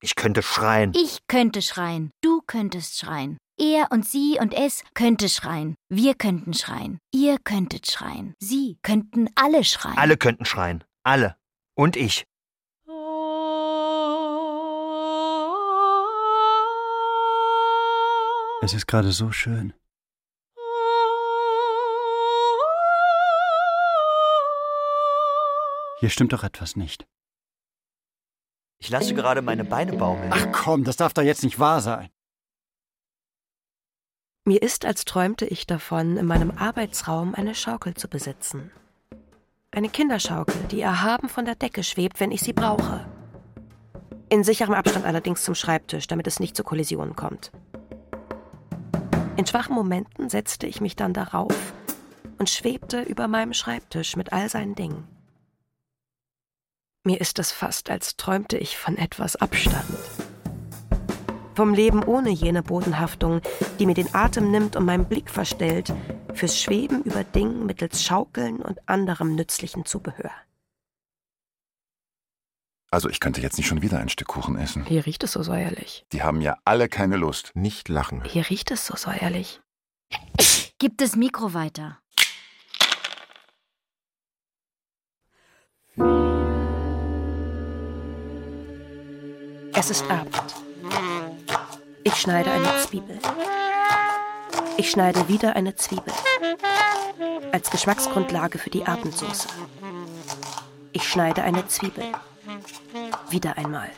Ich 0.00 0.16
könnte 0.16 0.42
schreien. 0.42 0.92
Ich 0.96 1.18
könnte 1.28 1.62
schreien. 1.62 2.10
Du 2.22 2.42
könntest 2.46 2.98
schreien. 2.98 3.38
Er 3.58 3.86
und 3.92 4.04
sie 4.04 4.38
und 4.40 4.52
es 4.52 4.82
könnte 4.94 5.28
schreien. 5.28 5.76
Wir 5.88 6.14
könnten 6.14 6.54
schreien. 6.54 6.98
Ihr 7.14 7.38
könntet 7.38 7.90
schreien. 7.90 8.34
Sie 8.40 8.78
könnten 8.82 9.28
alle 9.36 9.62
schreien. 9.62 9.96
Alle 9.96 10.16
könnten 10.16 10.44
schreien. 10.44 10.82
Alle. 11.04 11.36
Und 11.76 11.96
ich. 11.96 12.24
Es 18.62 18.74
ist 18.74 18.86
gerade 18.86 19.10
so 19.10 19.32
schön. 19.32 19.72
Hier 25.98 26.08
stimmt 26.08 26.32
doch 26.32 26.44
etwas 26.44 26.76
nicht. 26.76 27.04
Ich 28.78 28.88
lasse 28.88 29.14
gerade 29.14 29.42
meine 29.42 29.64
Beine 29.64 29.94
baumeln. 29.94 30.30
Ach 30.32 30.46
komm, 30.52 30.84
das 30.84 30.96
darf 30.96 31.12
doch 31.12 31.22
jetzt 31.22 31.42
nicht 31.42 31.58
wahr 31.58 31.80
sein. 31.80 32.08
Mir 34.44 34.62
ist, 34.62 34.84
als 34.84 35.04
träumte 35.04 35.44
ich 35.44 35.66
davon, 35.66 36.16
in 36.16 36.26
meinem 36.26 36.52
Arbeitsraum 36.52 37.34
eine 37.34 37.56
Schaukel 37.56 37.94
zu 37.94 38.06
besitzen. 38.06 38.70
Eine 39.72 39.88
Kinderschaukel, 39.88 40.54
die 40.70 40.82
erhaben 40.82 41.28
von 41.28 41.44
der 41.44 41.56
Decke 41.56 41.82
schwebt, 41.82 42.20
wenn 42.20 42.30
ich 42.30 42.42
sie 42.42 42.52
brauche. 42.52 43.04
In 44.28 44.44
sicherem 44.44 44.74
Abstand 44.74 45.04
allerdings 45.04 45.42
zum 45.42 45.56
Schreibtisch, 45.56 46.06
damit 46.06 46.28
es 46.28 46.38
nicht 46.38 46.56
zu 46.56 46.62
Kollisionen 46.62 47.16
kommt. 47.16 47.50
In 49.36 49.46
schwachen 49.46 49.74
Momenten 49.74 50.28
setzte 50.28 50.66
ich 50.66 50.80
mich 50.80 50.94
dann 50.94 51.14
darauf 51.14 51.72
und 52.38 52.50
schwebte 52.50 53.02
über 53.02 53.28
meinem 53.28 53.54
Schreibtisch 53.54 54.14
mit 54.16 54.32
all 54.32 54.48
seinen 54.50 54.74
Dingen. 54.74 55.08
Mir 57.04 57.20
ist 57.20 57.38
es 57.38 57.50
fast, 57.50 57.90
als 57.90 58.16
träumte 58.16 58.58
ich 58.58 58.76
von 58.76 58.96
etwas 58.96 59.36
Abstand. 59.36 59.84
Vom 61.54 61.74
Leben 61.74 62.04
ohne 62.04 62.30
jene 62.30 62.62
Bodenhaftung, 62.62 63.40
die 63.78 63.86
mir 63.86 63.94
den 63.94 64.14
Atem 64.14 64.50
nimmt 64.50 64.76
und 64.76 64.84
meinen 64.84 65.06
Blick 65.06 65.30
verstellt, 65.30 65.92
fürs 66.34 66.60
Schweben 66.60 67.02
über 67.02 67.24
Dingen 67.24 67.66
mittels 67.66 68.02
Schaukeln 68.02 68.56
und 68.60 68.86
anderem 68.88 69.34
nützlichen 69.34 69.84
Zubehör. 69.84 70.30
Also 72.92 73.08
ich 73.08 73.20
könnte 73.20 73.40
jetzt 73.40 73.56
nicht 73.56 73.66
schon 73.66 73.80
wieder 73.80 73.98
ein 74.00 74.10
Stück 74.10 74.28
Kuchen 74.28 74.58
essen. 74.58 74.84
Hier 74.84 75.06
riecht 75.06 75.24
es 75.24 75.32
so 75.32 75.42
säuerlich. 75.42 76.04
Die 76.12 76.22
haben 76.22 76.42
ja 76.42 76.58
alle 76.66 76.90
keine 76.90 77.16
Lust. 77.16 77.50
Nicht 77.54 77.88
lachen. 77.88 78.22
Hier 78.24 78.50
riecht 78.50 78.70
es 78.70 78.86
so 78.86 78.94
säuerlich. 78.96 79.62
Gib 80.78 80.98
das 80.98 81.16
Mikro 81.16 81.54
weiter. 81.54 81.98
Es 89.74 89.88
ist 89.88 90.04
Abend. 90.10 90.36
Ich 92.04 92.16
schneide 92.16 92.50
eine 92.52 92.78
Zwiebel. 92.82 93.18
Ich 94.76 94.90
schneide 94.90 95.28
wieder 95.28 95.56
eine 95.56 95.74
Zwiebel. 95.76 96.12
Als 97.52 97.70
Geschmacksgrundlage 97.70 98.58
für 98.58 98.68
die 98.68 98.84
Abendsauce. 98.84 99.46
Ich 100.92 101.08
schneide 101.08 101.42
eine 101.42 101.66
Zwiebel. 101.68 102.12
Wieder 103.32 103.56
einmal. 103.56 103.88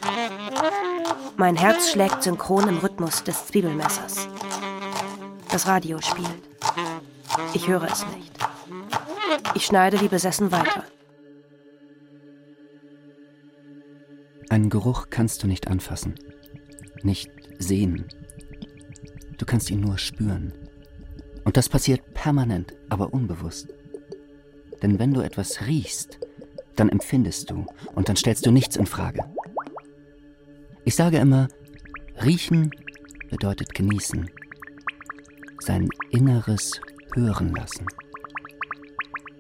Mein 1.36 1.56
Herz 1.56 1.90
schlägt 1.90 2.22
synchron 2.22 2.68
im 2.68 2.78
Rhythmus 2.78 3.24
des 3.24 3.46
Zwiebelmessers. 3.48 4.28
Das 5.50 5.66
Radio 5.66 6.00
spielt. 6.00 6.28
Ich 7.52 7.66
höre 7.66 7.82
es 7.82 8.06
nicht. 8.14 8.32
Ich 9.56 9.66
schneide 9.66 10.00
wie 10.00 10.06
besessen 10.06 10.52
weiter. 10.52 10.84
Einen 14.50 14.70
Geruch 14.70 15.08
kannst 15.10 15.42
du 15.42 15.48
nicht 15.48 15.66
anfassen, 15.66 16.14
nicht 17.02 17.32
sehen. 17.58 18.06
Du 19.36 19.46
kannst 19.46 19.68
ihn 19.68 19.80
nur 19.80 19.98
spüren. 19.98 20.52
Und 21.44 21.56
das 21.56 21.68
passiert 21.68 22.14
permanent, 22.14 22.72
aber 22.88 23.12
unbewusst. 23.12 23.66
Denn 24.80 25.00
wenn 25.00 25.12
du 25.12 25.22
etwas 25.22 25.66
riechst, 25.66 26.20
dann 26.76 26.88
empfindest 26.88 27.50
du 27.50 27.66
und 27.94 28.08
dann 28.08 28.16
stellst 28.16 28.46
du 28.46 28.50
nichts 28.50 28.76
in 28.76 28.86
Frage. 28.86 29.24
Ich 30.84 30.94
sage 30.94 31.18
immer, 31.18 31.48
riechen 32.22 32.70
bedeutet 33.30 33.74
genießen, 33.74 34.30
sein 35.60 35.88
Inneres 36.10 36.80
hören 37.14 37.54
lassen. 37.54 37.86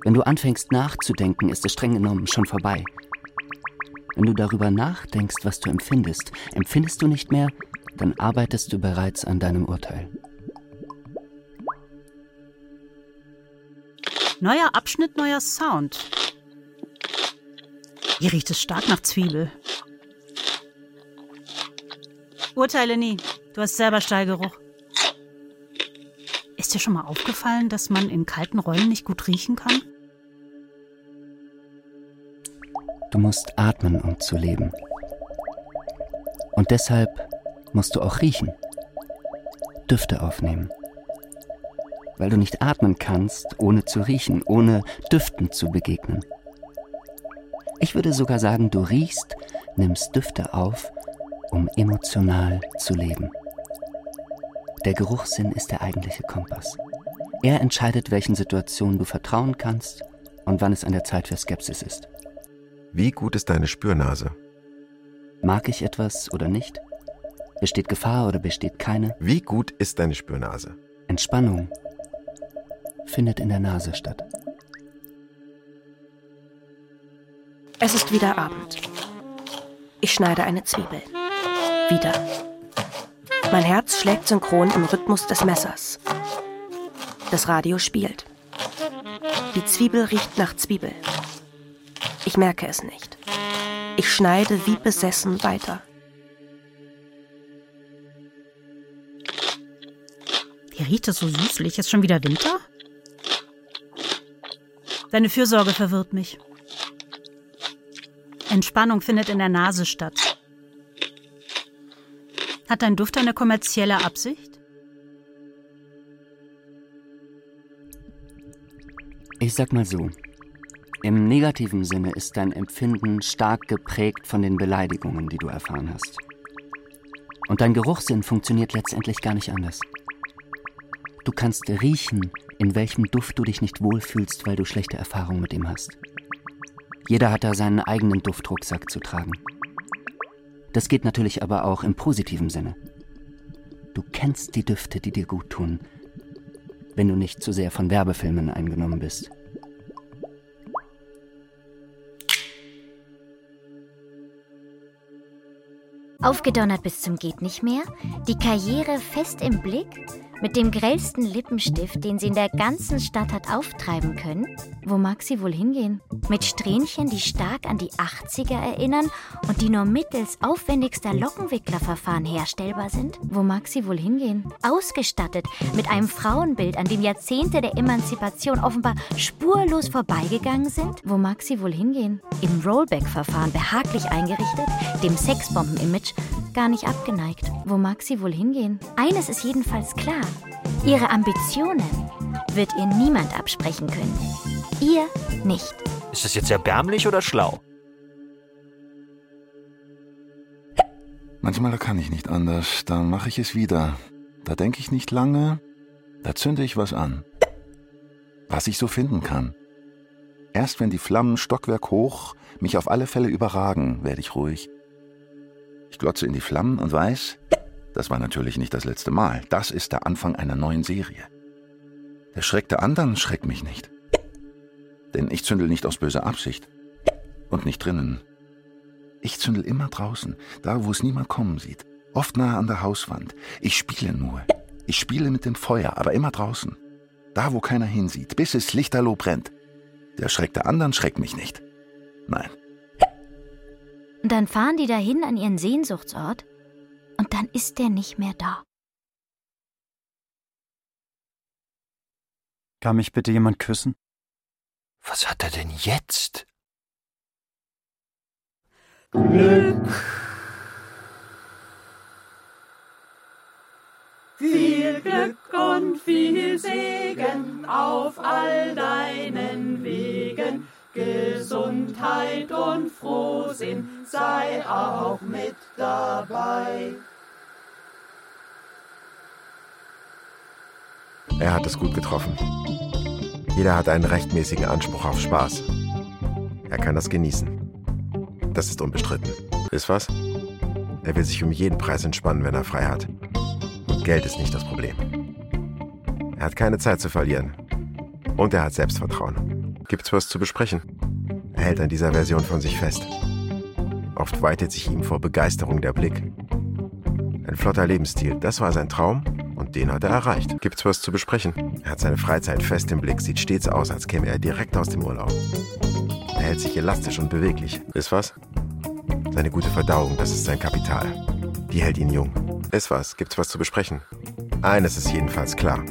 Wenn 0.04 0.14
du 0.14 0.22
anfängst 0.22 0.72
nachzudenken, 0.72 1.48
ist 1.48 1.64
es 1.64 1.72
streng 1.72 1.94
genommen 1.94 2.26
schon 2.26 2.46
vorbei. 2.46 2.84
Wenn 4.14 4.26
du 4.26 4.34
darüber 4.34 4.70
nachdenkst, 4.70 5.44
was 5.44 5.60
du 5.60 5.70
empfindest, 5.70 6.30
empfindest 6.54 7.02
du 7.02 7.08
nicht 7.08 7.32
mehr, 7.32 7.48
dann 7.96 8.14
arbeitest 8.18 8.72
du 8.72 8.78
bereits 8.78 9.24
an 9.24 9.40
deinem 9.40 9.64
Urteil. 9.64 10.08
Neuer 14.40 14.70
Abschnitt, 14.74 15.16
neuer 15.16 15.40
Sound. 15.40 16.10
Hier 18.18 18.32
riecht 18.32 18.50
es 18.50 18.60
stark 18.60 18.88
nach 18.88 19.00
Zwiebel. 19.00 19.50
Urteile 22.54 22.96
nie. 22.96 23.16
Du 23.54 23.60
hast 23.60 23.76
selber 23.76 24.00
Stallgeruch. 24.00 24.56
Ist 26.56 26.72
dir 26.72 26.78
schon 26.78 26.94
mal 26.94 27.02
aufgefallen, 27.02 27.68
dass 27.68 27.90
man 27.90 28.08
in 28.08 28.26
kalten 28.26 28.58
Räumen 28.58 28.88
nicht 28.88 29.04
gut 29.04 29.26
riechen 29.26 29.56
kann? 29.56 29.82
Du 33.10 33.18
musst 33.18 33.58
atmen, 33.58 34.00
um 34.00 34.18
zu 34.20 34.36
leben. 34.36 34.72
Und 36.52 36.70
deshalb 36.70 37.10
musst 37.72 37.94
du 37.96 38.00
auch 38.00 38.20
riechen. 38.20 38.52
Düfte 39.90 40.22
aufnehmen. 40.22 40.70
Weil 42.16 42.30
du 42.30 42.36
nicht 42.36 42.62
atmen 42.62 42.96
kannst, 42.98 43.58
ohne 43.58 43.84
zu 43.84 44.00
riechen, 44.00 44.42
ohne 44.44 44.82
Düften 45.12 45.50
zu 45.50 45.70
begegnen. 45.70 46.24
Ich 47.80 47.94
würde 47.94 48.12
sogar 48.12 48.38
sagen, 48.38 48.70
du 48.70 48.80
riechst, 48.80 49.36
nimmst 49.76 50.14
Düfte 50.14 50.54
auf, 50.54 50.92
um 51.50 51.68
emotional 51.76 52.60
zu 52.78 52.94
leben. 52.94 53.30
Der 54.84 54.94
Geruchssinn 54.94 55.52
ist 55.52 55.70
der 55.70 55.82
eigentliche 55.82 56.22
Kompass. 56.22 56.76
Er 57.42 57.60
entscheidet, 57.60 58.10
welchen 58.10 58.34
Situationen 58.34 58.98
du 58.98 59.04
vertrauen 59.04 59.58
kannst 59.58 60.02
und 60.44 60.60
wann 60.60 60.72
es 60.72 60.84
an 60.84 60.92
der 60.92 61.04
Zeit 61.04 61.28
für 61.28 61.36
Skepsis 61.36 61.82
ist. 61.82 62.08
Wie 62.92 63.10
gut 63.10 63.34
ist 63.34 63.50
deine 63.50 63.66
Spürnase? 63.66 64.30
Mag 65.42 65.68
ich 65.68 65.82
etwas 65.82 66.32
oder 66.32 66.48
nicht? 66.48 66.80
Besteht 67.60 67.88
Gefahr 67.88 68.28
oder 68.28 68.38
besteht 68.38 68.78
keine? 68.78 69.16
Wie 69.18 69.40
gut 69.40 69.70
ist 69.72 69.98
deine 69.98 70.14
Spürnase? 70.14 70.76
Entspannung 71.08 71.68
findet 73.06 73.40
in 73.40 73.48
der 73.48 73.60
Nase 73.60 73.94
statt. 73.94 74.24
Es 77.80 77.94
ist 77.94 78.12
wieder 78.12 78.38
Abend. 78.38 78.76
Ich 80.00 80.14
schneide 80.14 80.44
eine 80.44 80.64
Zwiebel. 80.64 81.02
Wieder. 81.88 82.12
Mein 83.50 83.64
Herz 83.64 84.00
schlägt 84.00 84.28
synchron 84.28 84.70
im 84.70 84.84
Rhythmus 84.84 85.26
des 85.26 85.44
Messers. 85.44 85.98
Das 87.30 87.48
Radio 87.48 87.78
spielt. 87.78 88.24
Die 89.54 89.64
Zwiebel 89.64 90.04
riecht 90.04 90.38
nach 90.38 90.54
Zwiebel. 90.56 90.92
Ich 92.24 92.36
merke 92.36 92.66
es 92.66 92.82
nicht. 92.82 93.18
Ich 93.96 94.12
schneide 94.12 94.66
wie 94.66 94.76
besessen 94.76 95.42
weiter. 95.42 95.82
Wie 100.70 100.82
riecht 100.82 101.08
es 101.08 101.18
so 101.18 101.28
süßlich? 101.28 101.78
Ist 101.78 101.90
schon 101.90 102.02
wieder 102.02 102.22
Winter? 102.24 102.60
Deine 105.10 105.28
Fürsorge 105.28 105.72
verwirrt 105.72 106.12
mich. 106.12 106.38
Entspannung 108.54 109.00
findet 109.00 109.28
in 109.28 109.38
der 109.38 109.48
Nase 109.48 109.84
statt. 109.84 110.38
Hat 112.68 112.82
dein 112.82 112.96
Duft 112.96 113.18
eine 113.18 113.34
kommerzielle 113.34 114.04
Absicht? 114.04 114.60
Ich 119.40 119.54
sag 119.54 119.72
mal 119.72 119.84
so. 119.84 120.08
Im 121.02 121.28
negativen 121.28 121.84
Sinne 121.84 122.12
ist 122.12 122.36
dein 122.36 122.52
Empfinden 122.52 123.20
stark 123.20 123.66
geprägt 123.66 124.26
von 124.26 124.40
den 124.40 124.56
Beleidigungen, 124.56 125.28
die 125.28 125.36
du 125.36 125.48
erfahren 125.48 125.92
hast. 125.92 126.16
Und 127.48 127.60
dein 127.60 127.74
Geruchssinn 127.74 128.22
funktioniert 128.22 128.72
letztendlich 128.72 129.20
gar 129.20 129.34
nicht 129.34 129.50
anders. 129.50 129.80
Du 131.24 131.32
kannst 131.32 131.68
riechen, 131.68 132.30
in 132.58 132.74
welchem 132.74 133.04
Duft 133.10 133.38
du 133.38 133.42
dich 133.42 133.60
nicht 133.60 133.82
wohlfühlst, 133.82 134.46
weil 134.46 134.56
du 134.56 134.64
schlechte 134.64 134.96
Erfahrungen 134.96 135.40
mit 135.40 135.52
ihm 135.52 135.68
hast. 135.68 135.98
Jeder 137.08 137.30
hat 137.30 137.44
da 137.44 137.54
seinen 137.54 137.80
eigenen 137.80 138.20
Duftrucksack 138.20 138.90
zu 138.90 139.00
tragen. 139.00 139.32
Das 140.72 140.88
geht 140.88 141.04
natürlich 141.04 141.42
aber 141.42 141.64
auch 141.64 141.84
im 141.84 141.94
positiven 141.94 142.50
Sinne. 142.50 142.74
Du 143.94 144.02
kennst 144.02 144.56
die 144.56 144.64
Düfte, 144.64 145.00
die 145.00 145.12
dir 145.12 145.26
gut 145.26 145.50
tun, 145.50 145.80
wenn 146.96 147.08
du 147.08 147.14
nicht 147.14 147.42
zu 147.42 147.52
sehr 147.52 147.70
von 147.70 147.90
Werbefilmen 147.90 148.50
eingenommen 148.50 148.98
bist. 148.98 149.30
Aufgedonnert 156.24 156.82
bis 156.82 157.02
zum 157.02 157.16
geht 157.16 157.42
nicht 157.42 157.62
mehr, 157.62 157.82
die 158.26 158.38
Karriere 158.38 158.98
fest 158.98 159.42
im 159.42 159.60
Blick, 159.60 159.88
mit 160.40 160.56
dem 160.56 160.70
grellsten 160.70 161.24
Lippenstift, 161.24 162.02
den 162.04 162.18
sie 162.18 162.26
in 162.26 162.34
der 162.34 162.48
ganzen 162.48 163.00
Stadt 163.00 163.32
hat 163.32 163.50
auftreiben 163.50 164.16
können? 164.16 164.46
Wo 164.84 164.98
mag 164.98 165.22
sie 165.22 165.40
wohl 165.40 165.52
hingehen? 165.52 166.00
Mit 166.28 166.44
Strähnchen, 166.44 167.08
die 167.08 167.20
stark 167.20 167.66
an 167.66 167.78
die 167.78 167.90
80er 167.92 168.60
erinnern 168.60 169.10
und 169.48 169.60
die 169.62 169.70
nur 169.70 169.84
mittels 169.84 170.38
aufwendigster 170.42 171.14
Lockenwicklerverfahren 171.14 172.24
herstellbar 172.24 172.90
sind? 172.90 173.18
Wo 173.22 173.42
mag 173.42 173.68
sie 173.68 173.86
wohl 173.86 173.98
hingehen? 173.98 174.44
Ausgestattet 174.62 175.46
mit 175.74 175.90
einem 175.90 176.08
Frauenbild, 176.08 176.76
an 176.76 176.86
dem 176.86 177.02
Jahrzehnte 177.02 177.60
der 177.60 177.78
Emanzipation 177.78 178.58
offenbar 178.58 178.94
spurlos 179.16 179.88
vorbeigegangen 179.88 180.68
sind? 180.68 181.00
Wo 181.04 181.16
mag 181.16 181.42
sie 181.42 181.60
wohl 181.60 181.72
hingehen? 181.72 182.20
Im 182.42 182.60
Rollback-Verfahren 182.60 183.52
behaglich 183.52 184.04
eingerichtet, 184.06 184.66
dem 185.02 185.16
Sexbomben-Image 185.16 186.13
gar 186.52 186.68
nicht 186.68 186.86
abgeneigt. 186.86 187.50
Wo 187.64 187.76
mag 187.76 188.02
sie 188.02 188.20
wohl 188.20 188.32
hingehen? 188.32 188.78
Eines 188.96 189.28
ist 189.28 189.44
jedenfalls 189.44 189.94
klar. 189.94 190.20
Ihre 190.84 191.10
Ambitionen 191.10 191.82
wird 192.52 192.70
ihr 192.78 192.86
niemand 192.86 193.38
absprechen 193.38 193.88
können. 193.88 194.18
Ihr 194.80 195.06
nicht. 195.44 195.74
Ist 196.12 196.24
das 196.24 196.34
jetzt 196.34 196.50
erbärmlich 196.50 197.06
oder 197.06 197.22
schlau? 197.22 197.60
Manchmal 201.40 201.76
kann 201.76 201.98
ich 201.98 202.10
nicht 202.10 202.28
anders, 202.28 202.84
dann 202.84 203.10
mache 203.10 203.28
ich 203.28 203.38
es 203.38 203.54
wieder. 203.54 203.96
Da 204.44 204.54
denke 204.54 204.80
ich 204.80 204.90
nicht 204.90 205.10
lange, 205.10 205.60
da 206.22 206.34
zünde 206.34 206.64
ich 206.64 206.76
was 206.76 206.92
an. 206.92 207.24
Was 208.48 208.66
ich 208.66 208.78
so 208.78 208.86
finden 208.86 209.22
kann. 209.22 209.54
Erst 210.52 210.80
wenn 210.80 210.90
die 210.90 210.98
Flammen 210.98 211.36
Stockwerk 211.36 211.90
hoch 211.90 212.34
mich 212.60 212.78
auf 212.78 212.90
alle 212.90 213.06
Fälle 213.06 213.28
überragen, 213.28 214.04
werde 214.04 214.20
ich 214.20 214.34
ruhig. 214.34 214.70
Ich 215.94 215.98
glotze 216.00 216.26
in 216.26 216.32
die 216.32 216.40
Flammen 216.40 216.80
und 216.80 216.90
weiß, 216.90 217.38
das 217.92 218.10
war 218.10 218.18
natürlich 218.18 218.58
nicht 218.58 218.74
das 218.74 218.84
letzte 218.84 219.12
Mal. 219.12 219.42
Das 219.48 219.70
ist 219.70 219.92
der 219.92 220.08
Anfang 220.08 220.34
einer 220.34 220.56
neuen 220.56 220.82
Serie. 220.82 221.22
Der 222.34 222.42
Schreck 222.42 222.68
der 222.68 222.82
anderen 222.82 223.14
schreckt 223.14 223.46
mich 223.46 223.62
nicht. 223.62 223.90
Denn 225.14 225.30
ich 225.30 225.44
zündel 225.44 225.68
nicht 225.68 225.86
aus 225.86 225.98
böser 225.98 226.26
Absicht. 226.26 226.66
Und 227.48 227.64
nicht 227.64 227.78
drinnen. 227.78 228.22
Ich 229.20 229.38
zündel 229.38 229.64
immer 229.64 229.86
draußen, 229.86 230.34
da 230.62 230.84
wo 230.84 230.90
es 230.90 231.04
niemand 231.04 231.28
kommen 231.28 231.60
sieht. 231.60 231.86
Oft 232.12 232.36
nahe 232.36 232.56
an 232.56 232.66
der 232.66 232.82
Hauswand. 232.82 233.36
Ich 233.60 233.76
spiele 233.76 234.14
nur. 234.14 234.42
Ich 234.86 234.98
spiele 234.98 235.30
mit 235.30 235.44
dem 235.44 235.54
Feuer, 235.54 235.96
aber 235.96 236.12
immer 236.12 236.32
draußen. 236.32 236.76
Da 237.34 237.52
wo 237.52 237.60
keiner 237.60 237.86
hinsieht, 237.86 238.34
bis 238.34 238.54
es 238.54 238.72
lichterloh 238.72 239.14
brennt. 239.14 239.52
Der 240.18 240.28
Schreck 240.28 240.54
der 240.54 240.66
anderen 240.66 240.92
schreckt 240.92 241.20
mich 241.20 241.36
nicht. 241.36 241.62
Nein. 242.26 242.50
Und 244.24 244.32
dann 244.32 244.46
fahren 244.46 244.78
die 244.78 244.86
dahin 244.86 245.22
an 245.22 245.36
ihren 245.36 245.58
Sehnsuchtsort 245.58 246.46
und 247.18 247.34
dann 247.34 247.46
ist 247.52 247.78
der 247.78 247.90
nicht 247.90 248.18
mehr 248.18 248.32
da. 248.32 248.64
Kann 252.80 252.96
mich 252.96 253.12
bitte 253.12 253.32
jemand 253.32 253.58
küssen? 253.58 253.94
Was 255.02 255.28
hat 255.28 255.42
er 255.42 255.50
denn 255.50 255.68
jetzt? 255.68 256.46
Glück. 259.10 259.88
Viel 264.38 265.02
Glück 265.02 265.52
und 265.52 265.98
viel 265.98 266.58
Segen 266.58 267.66
auf 267.66 268.18
all 268.18 268.74
deinen 268.74 269.84
Wegen. 269.84 270.66
Gesundheit 270.94 272.52
und 272.52 272.88
Frohsinn 272.90 273.88
sei 274.06 274.64
auch 274.64 275.20
mit 275.20 275.56
dabei. 275.76 276.94
Er 281.40 281.52
hat 281.52 281.66
es 281.66 281.76
gut 281.76 281.94
getroffen. 281.94 282.36
Jeder 283.56 283.76
hat 283.76 283.88
einen 283.88 284.04
rechtmäßigen 284.04 284.64
Anspruch 284.64 285.04
auf 285.04 285.20
Spaß. 285.20 285.64
Er 286.70 286.78
kann 286.78 286.94
das 286.94 287.10
genießen. 287.10 287.48
Das 288.52 288.68
ist 288.68 288.80
unbestritten. 288.80 289.32
Ist 289.72 289.88
was? 289.88 290.06
Er 291.02 291.16
will 291.16 291.24
sich 291.24 291.42
um 291.42 291.50
jeden 291.50 291.76
Preis 291.76 292.04
entspannen, 292.04 292.44
wenn 292.44 292.54
er 292.54 292.64
frei 292.64 292.84
hat. 292.84 293.08
Und 293.88 294.04
Geld 294.04 294.24
ist 294.24 294.38
nicht 294.38 294.54
das 294.54 294.64
Problem. 294.64 294.96
Er 296.38 296.46
hat 296.46 296.56
keine 296.56 296.78
Zeit 296.78 297.00
zu 297.00 297.08
verlieren. 297.08 297.52
Und 298.36 298.54
er 298.54 298.62
hat 298.62 298.74
Selbstvertrauen. 298.74 299.53
Gibt's 299.88 300.12
was 300.12 300.28
zu 300.28 300.38
besprechen? 300.38 300.82
Er 301.52 301.64
hält 301.64 301.80
an 301.80 301.88
dieser 301.88 302.12
Version 302.12 302.40
von 302.40 302.60
sich 302.60 302.78
fest. 302.78 303.06
Oft 304.14 304.40
weitet 304.40 304.72
sich 304.72 304.90
ihm 304.90 305.02
vor 305.02 305.20
Begeisterung 305.20 305.80
der 305.80 305.92
Blick. 305.92 306.22
Ein 307.46 307.56
flotter 307.56 307.86
Lebensstil, 307.86 308.36
das 308.40 308.60
war 308.60 308.72
sein 308.72 308.88
Traum 308.88 309.22
und 309.56 309.76
den 309.76 309.92
hat 309.92 310.04
er 310.04 310.10
erreicht. 310.10 310.60
Gibt's 310.60 310.84
was 310.84 311.00
zu 311.00 311.12
besprechen? 311.12 311.80
Er 311.84 311.92
hat 311.92 312.00
seine 312.00 312.16
Freizeit 312.16 312.62
fest 312.62 312.90
im 312.92 313.00
Blick, 313.00 313.20
sieht 313.20 313.38
stets 313.38 313.68
aus, 313.68 313.90
als 313.90 314.06
käme 314.06 314.26
er 314.26 314.38
direkt 314.38 314.76
aus 314.76 314.88
dem 314.88 315.04
Urlaub. 315.04 315.32
Er 316.34 316.42
hält 316.42 316.60
sich 316.60 316.76
elastisch 316.76 317.18
und 317.18 317.28
beweglich. 317.30 317.80
Ist 317.92 318.10
was? 318.10 318.34
Seine 319.32 319.50
gute 319.50 319.68
Verdauung, 319.68 320.16
das 320.16 320.30
ist 320.30 320.44
sein 320.44 320.58
Kapital. 320.58 321.06
Die 321.72 321.82
hält 321.82 321.98
ihn 321.98 322.10
jung. 322.10 322.62
Ist 322.70 322.90
was? 322.90 323.16
Gibt's 323.16 323.36
was 323.36 323.48
zu 323.48 323.58
besprechen? 323.58 324.00
Eines 324.62 324.96
ist 324.96 325.12
jedenfalls 325.12 325.56
klar. 325.56 325.84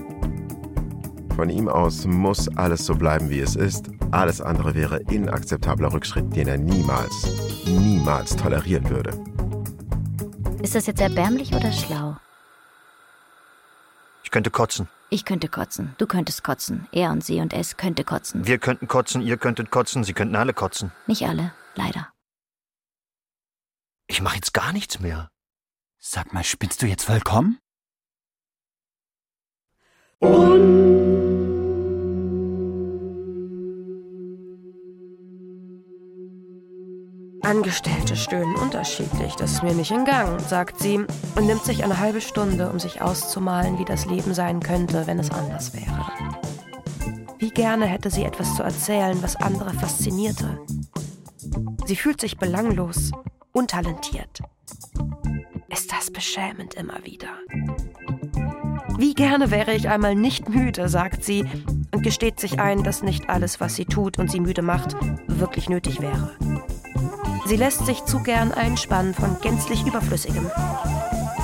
Von 1.35 1.49
ihm 1.49 1.67
aus 1.67 2.05
muss 2.05 2.47
alles 2.57 2.85
so 2.85 2.95
bleiben, 2.95 3.29
wie 3.29 3.39
es 3.39 3.55
ist. 3.55 3.89
Alles 4.11 4.39
andere 4.39 4.75
wäre 4.75 4.99
inakzeptabler 4.99 5.91
Rückschritt, 5.91 6.35
den 6.35 6.47
er 6.47 6.57
niemals, 6.57 7.27
niemals 7.65 8.35
tolerieren 8.35 8.87
würde. 8.89 9.11
Ist 10.61 10.75
das 10.75 10.85
jetzt 10.85 11.01
erbärmlich 11.01 11.53
oder 11.53 11.71
schlau? 11.71 12.15
Ich 14.23 14.29
könnte 14.29 14.51
kotzen. 14.51 14.87
Ich 15.09 15.25
könnte 15.25 15.47
kotzen. 15.47 15.95
Du 15.97 16.05
könntest 16.05 16.43
kotzen. 16.43 16.87
Er 16.91 17.11
und 17.11 17.23
sie 17.23 17.39
und 17.39 17.51
es 17.53 17.77
könnte 17.77 18.03
kotzen. 18.03 18.45
Wir 18.45 18.59
könnten 18.59 18.87
kotzen, 18.87 19.21
ihr 19.21 19.37
könntet 19.37 19.71
kotzen, 19.71 20.03
sie 20.03 20.13
könnten 20.13 20.35
alle 20.35 20.53
kotzen. 20.53 20.91
Nicht 21.07 21.23
alle, 21.23 21.51
leider. 21.75 22.09
Ich 24.07 24.21
mache 24.21 24.35
jetzt 24.35 24.53
gar 24.53 24.71
nichts 24.71 24.99
mehr. 24.99 25.29
Sag 25.99 26.31
mal, 26.31 26.43
spinnst 26.43 26.81
du 26.81 26.85
jetzt 26.85 27.05
vollkommen? 27.05 27.57
Und 30.23 30.83
Angestellte 37.43 38.15
stöhnen 38.15 38.55
unterschiedlich, 38.55 39.35
das 39.35 39.51
ist 39.51 39.63
mir 39.63 39.73
nicht 39.73 39.91
entgangen, 39.91 40.39
sagt 40.39 40.79
sie 40.79 40.97
und 41.35 41.45
nimmt 41.45 41.63
sich 41.63 41.83
eine 41.83 41.99
halbe 41.99 42.21
Stunde, 42.21 42.69
um 42.69 42.79
sich 42.79 43.01
auszumalen, 43.01 43.77
wie 43.79 43.85
das 43.85 44.05
Leben 44.05 44.33
sein 44.33 44.61
könnte, 44.61 45.05
wenn 45.07 45.19
es 45.19 45.29
anders 45.29 45.73
wäre. 45.73 46.07
Wie 47.39 47.49
gerne 47.49 47.85
hätte 47.85 48.09
sie 48.09 48.23
etwas 48.23 48.55
zu 48.55 48.63
erzählen, 48.63 49.21
was 49.21 49.35
andere 49.35 49.73
faszinierte. 49.73 50.57
Sie 51.85 51.97
fühlt 51.97 52.21
sich 52.21 52.37
belanglos, 52.37 53.11
untalentiert. 53.51 54.39
Ist 55.69 55.91
das 55.91 56.11
beschämend 56.11 56.75
immer 56.75 57.03
wieder. 57.03 57.27
Wie 59.03 59.15
gerne 59.15 59.51
wäre 59.51 59.73
ich 59.73 59.89
einmal 59.89 60.15
nicht 60.15 60.47
müde, 60.47 60.87
sagt 60.87 61.25
sie 61.25 61.43
und 61.91 62.03
gesteht 62.03 62.39
sich 62.39 62.61
ein, 62.61 62.85
dass 62.85 63.03
nicht 63.03 63.29
alles, 63.29 63.59
was 63.59 63.75
sie 63.75 63.83
tut 63.83 64.17
und 64.17 64.31
sie 64.31 64.39
müde 64.39 64.61
macht, 64.61 64.95
wirklich 65.27 65.67
nötig 65.67 65.99
wäre. 65.99 66.31
Sie 67.45 67.57
lässt 67.57 67.85
sich 67.85 68.05
zu 68.05 68.23
gern 68.23 68.53
einspannen 68.53 69.13
von 69.13 69.35
gänzlich 69.41 69.85
Überflüssigem. 69.85 70.49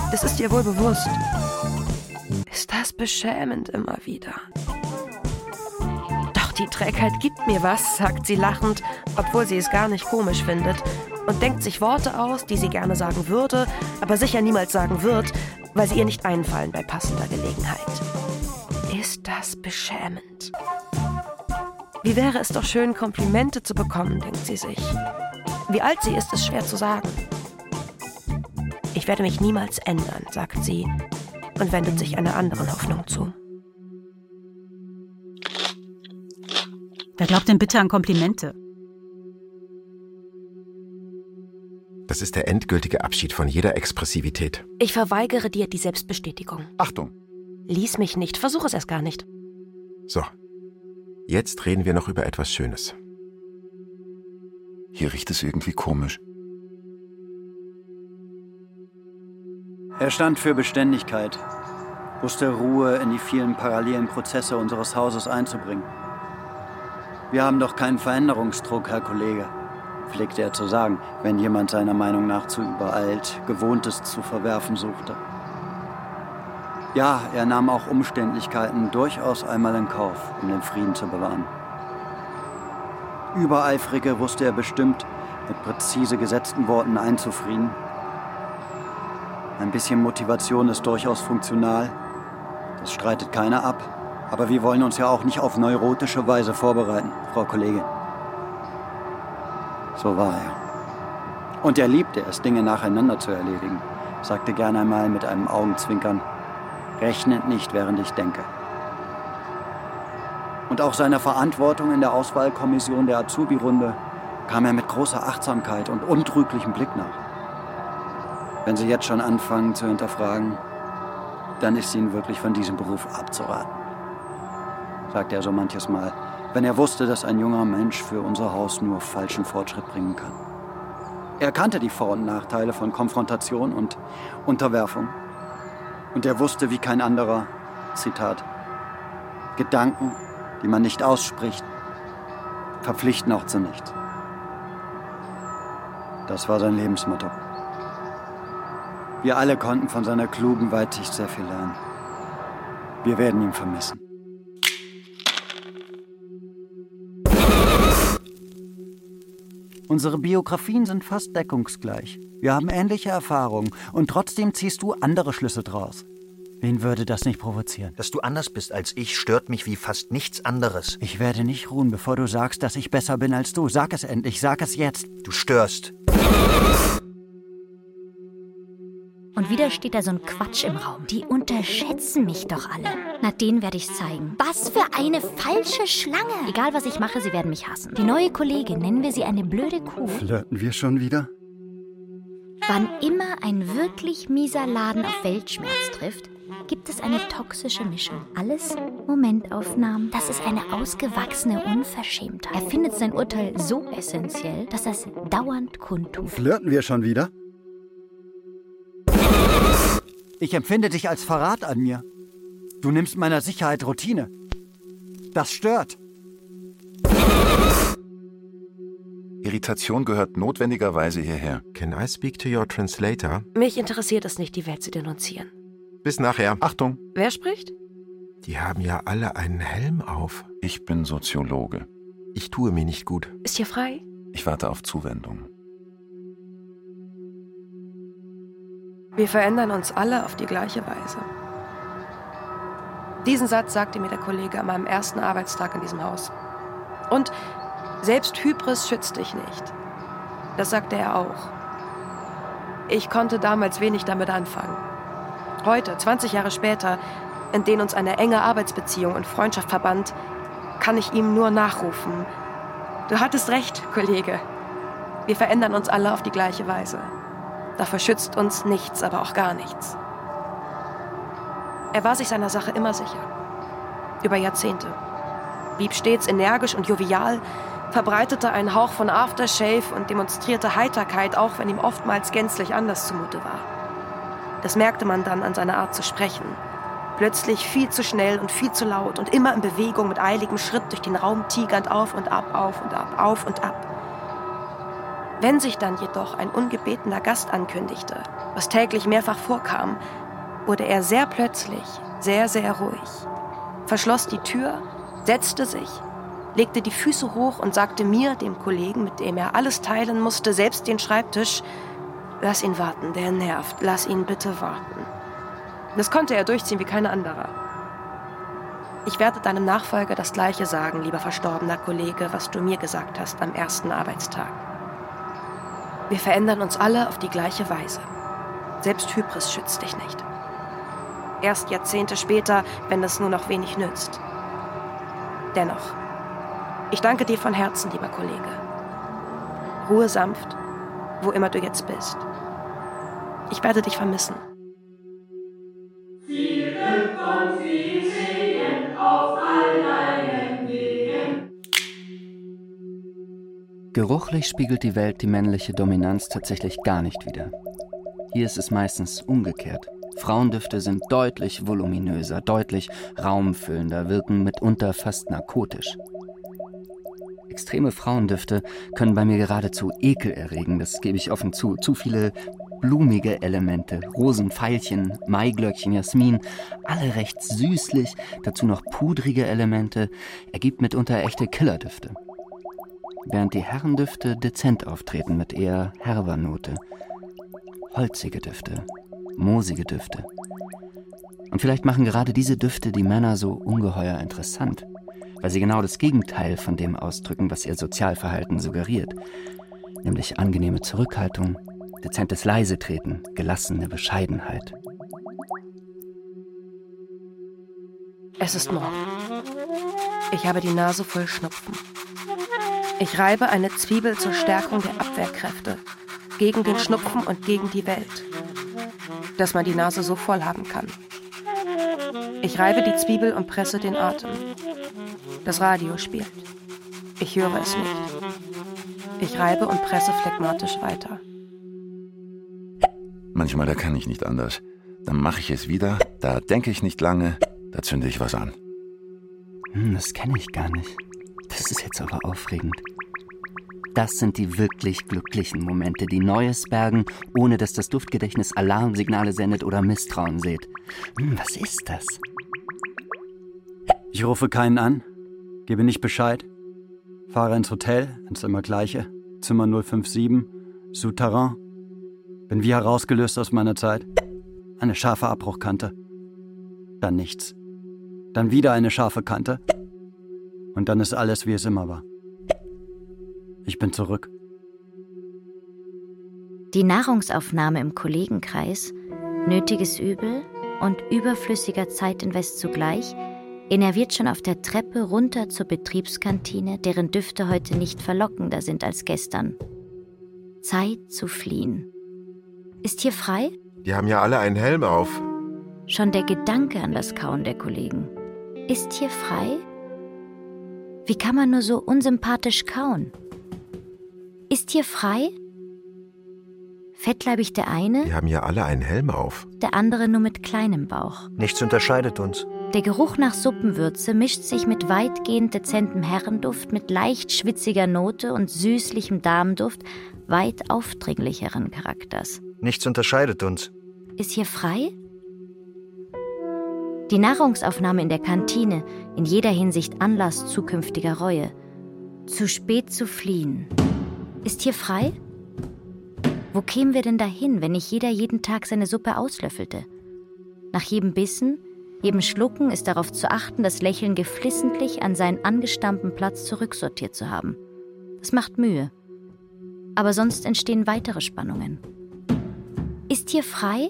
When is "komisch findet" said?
10.05-10.81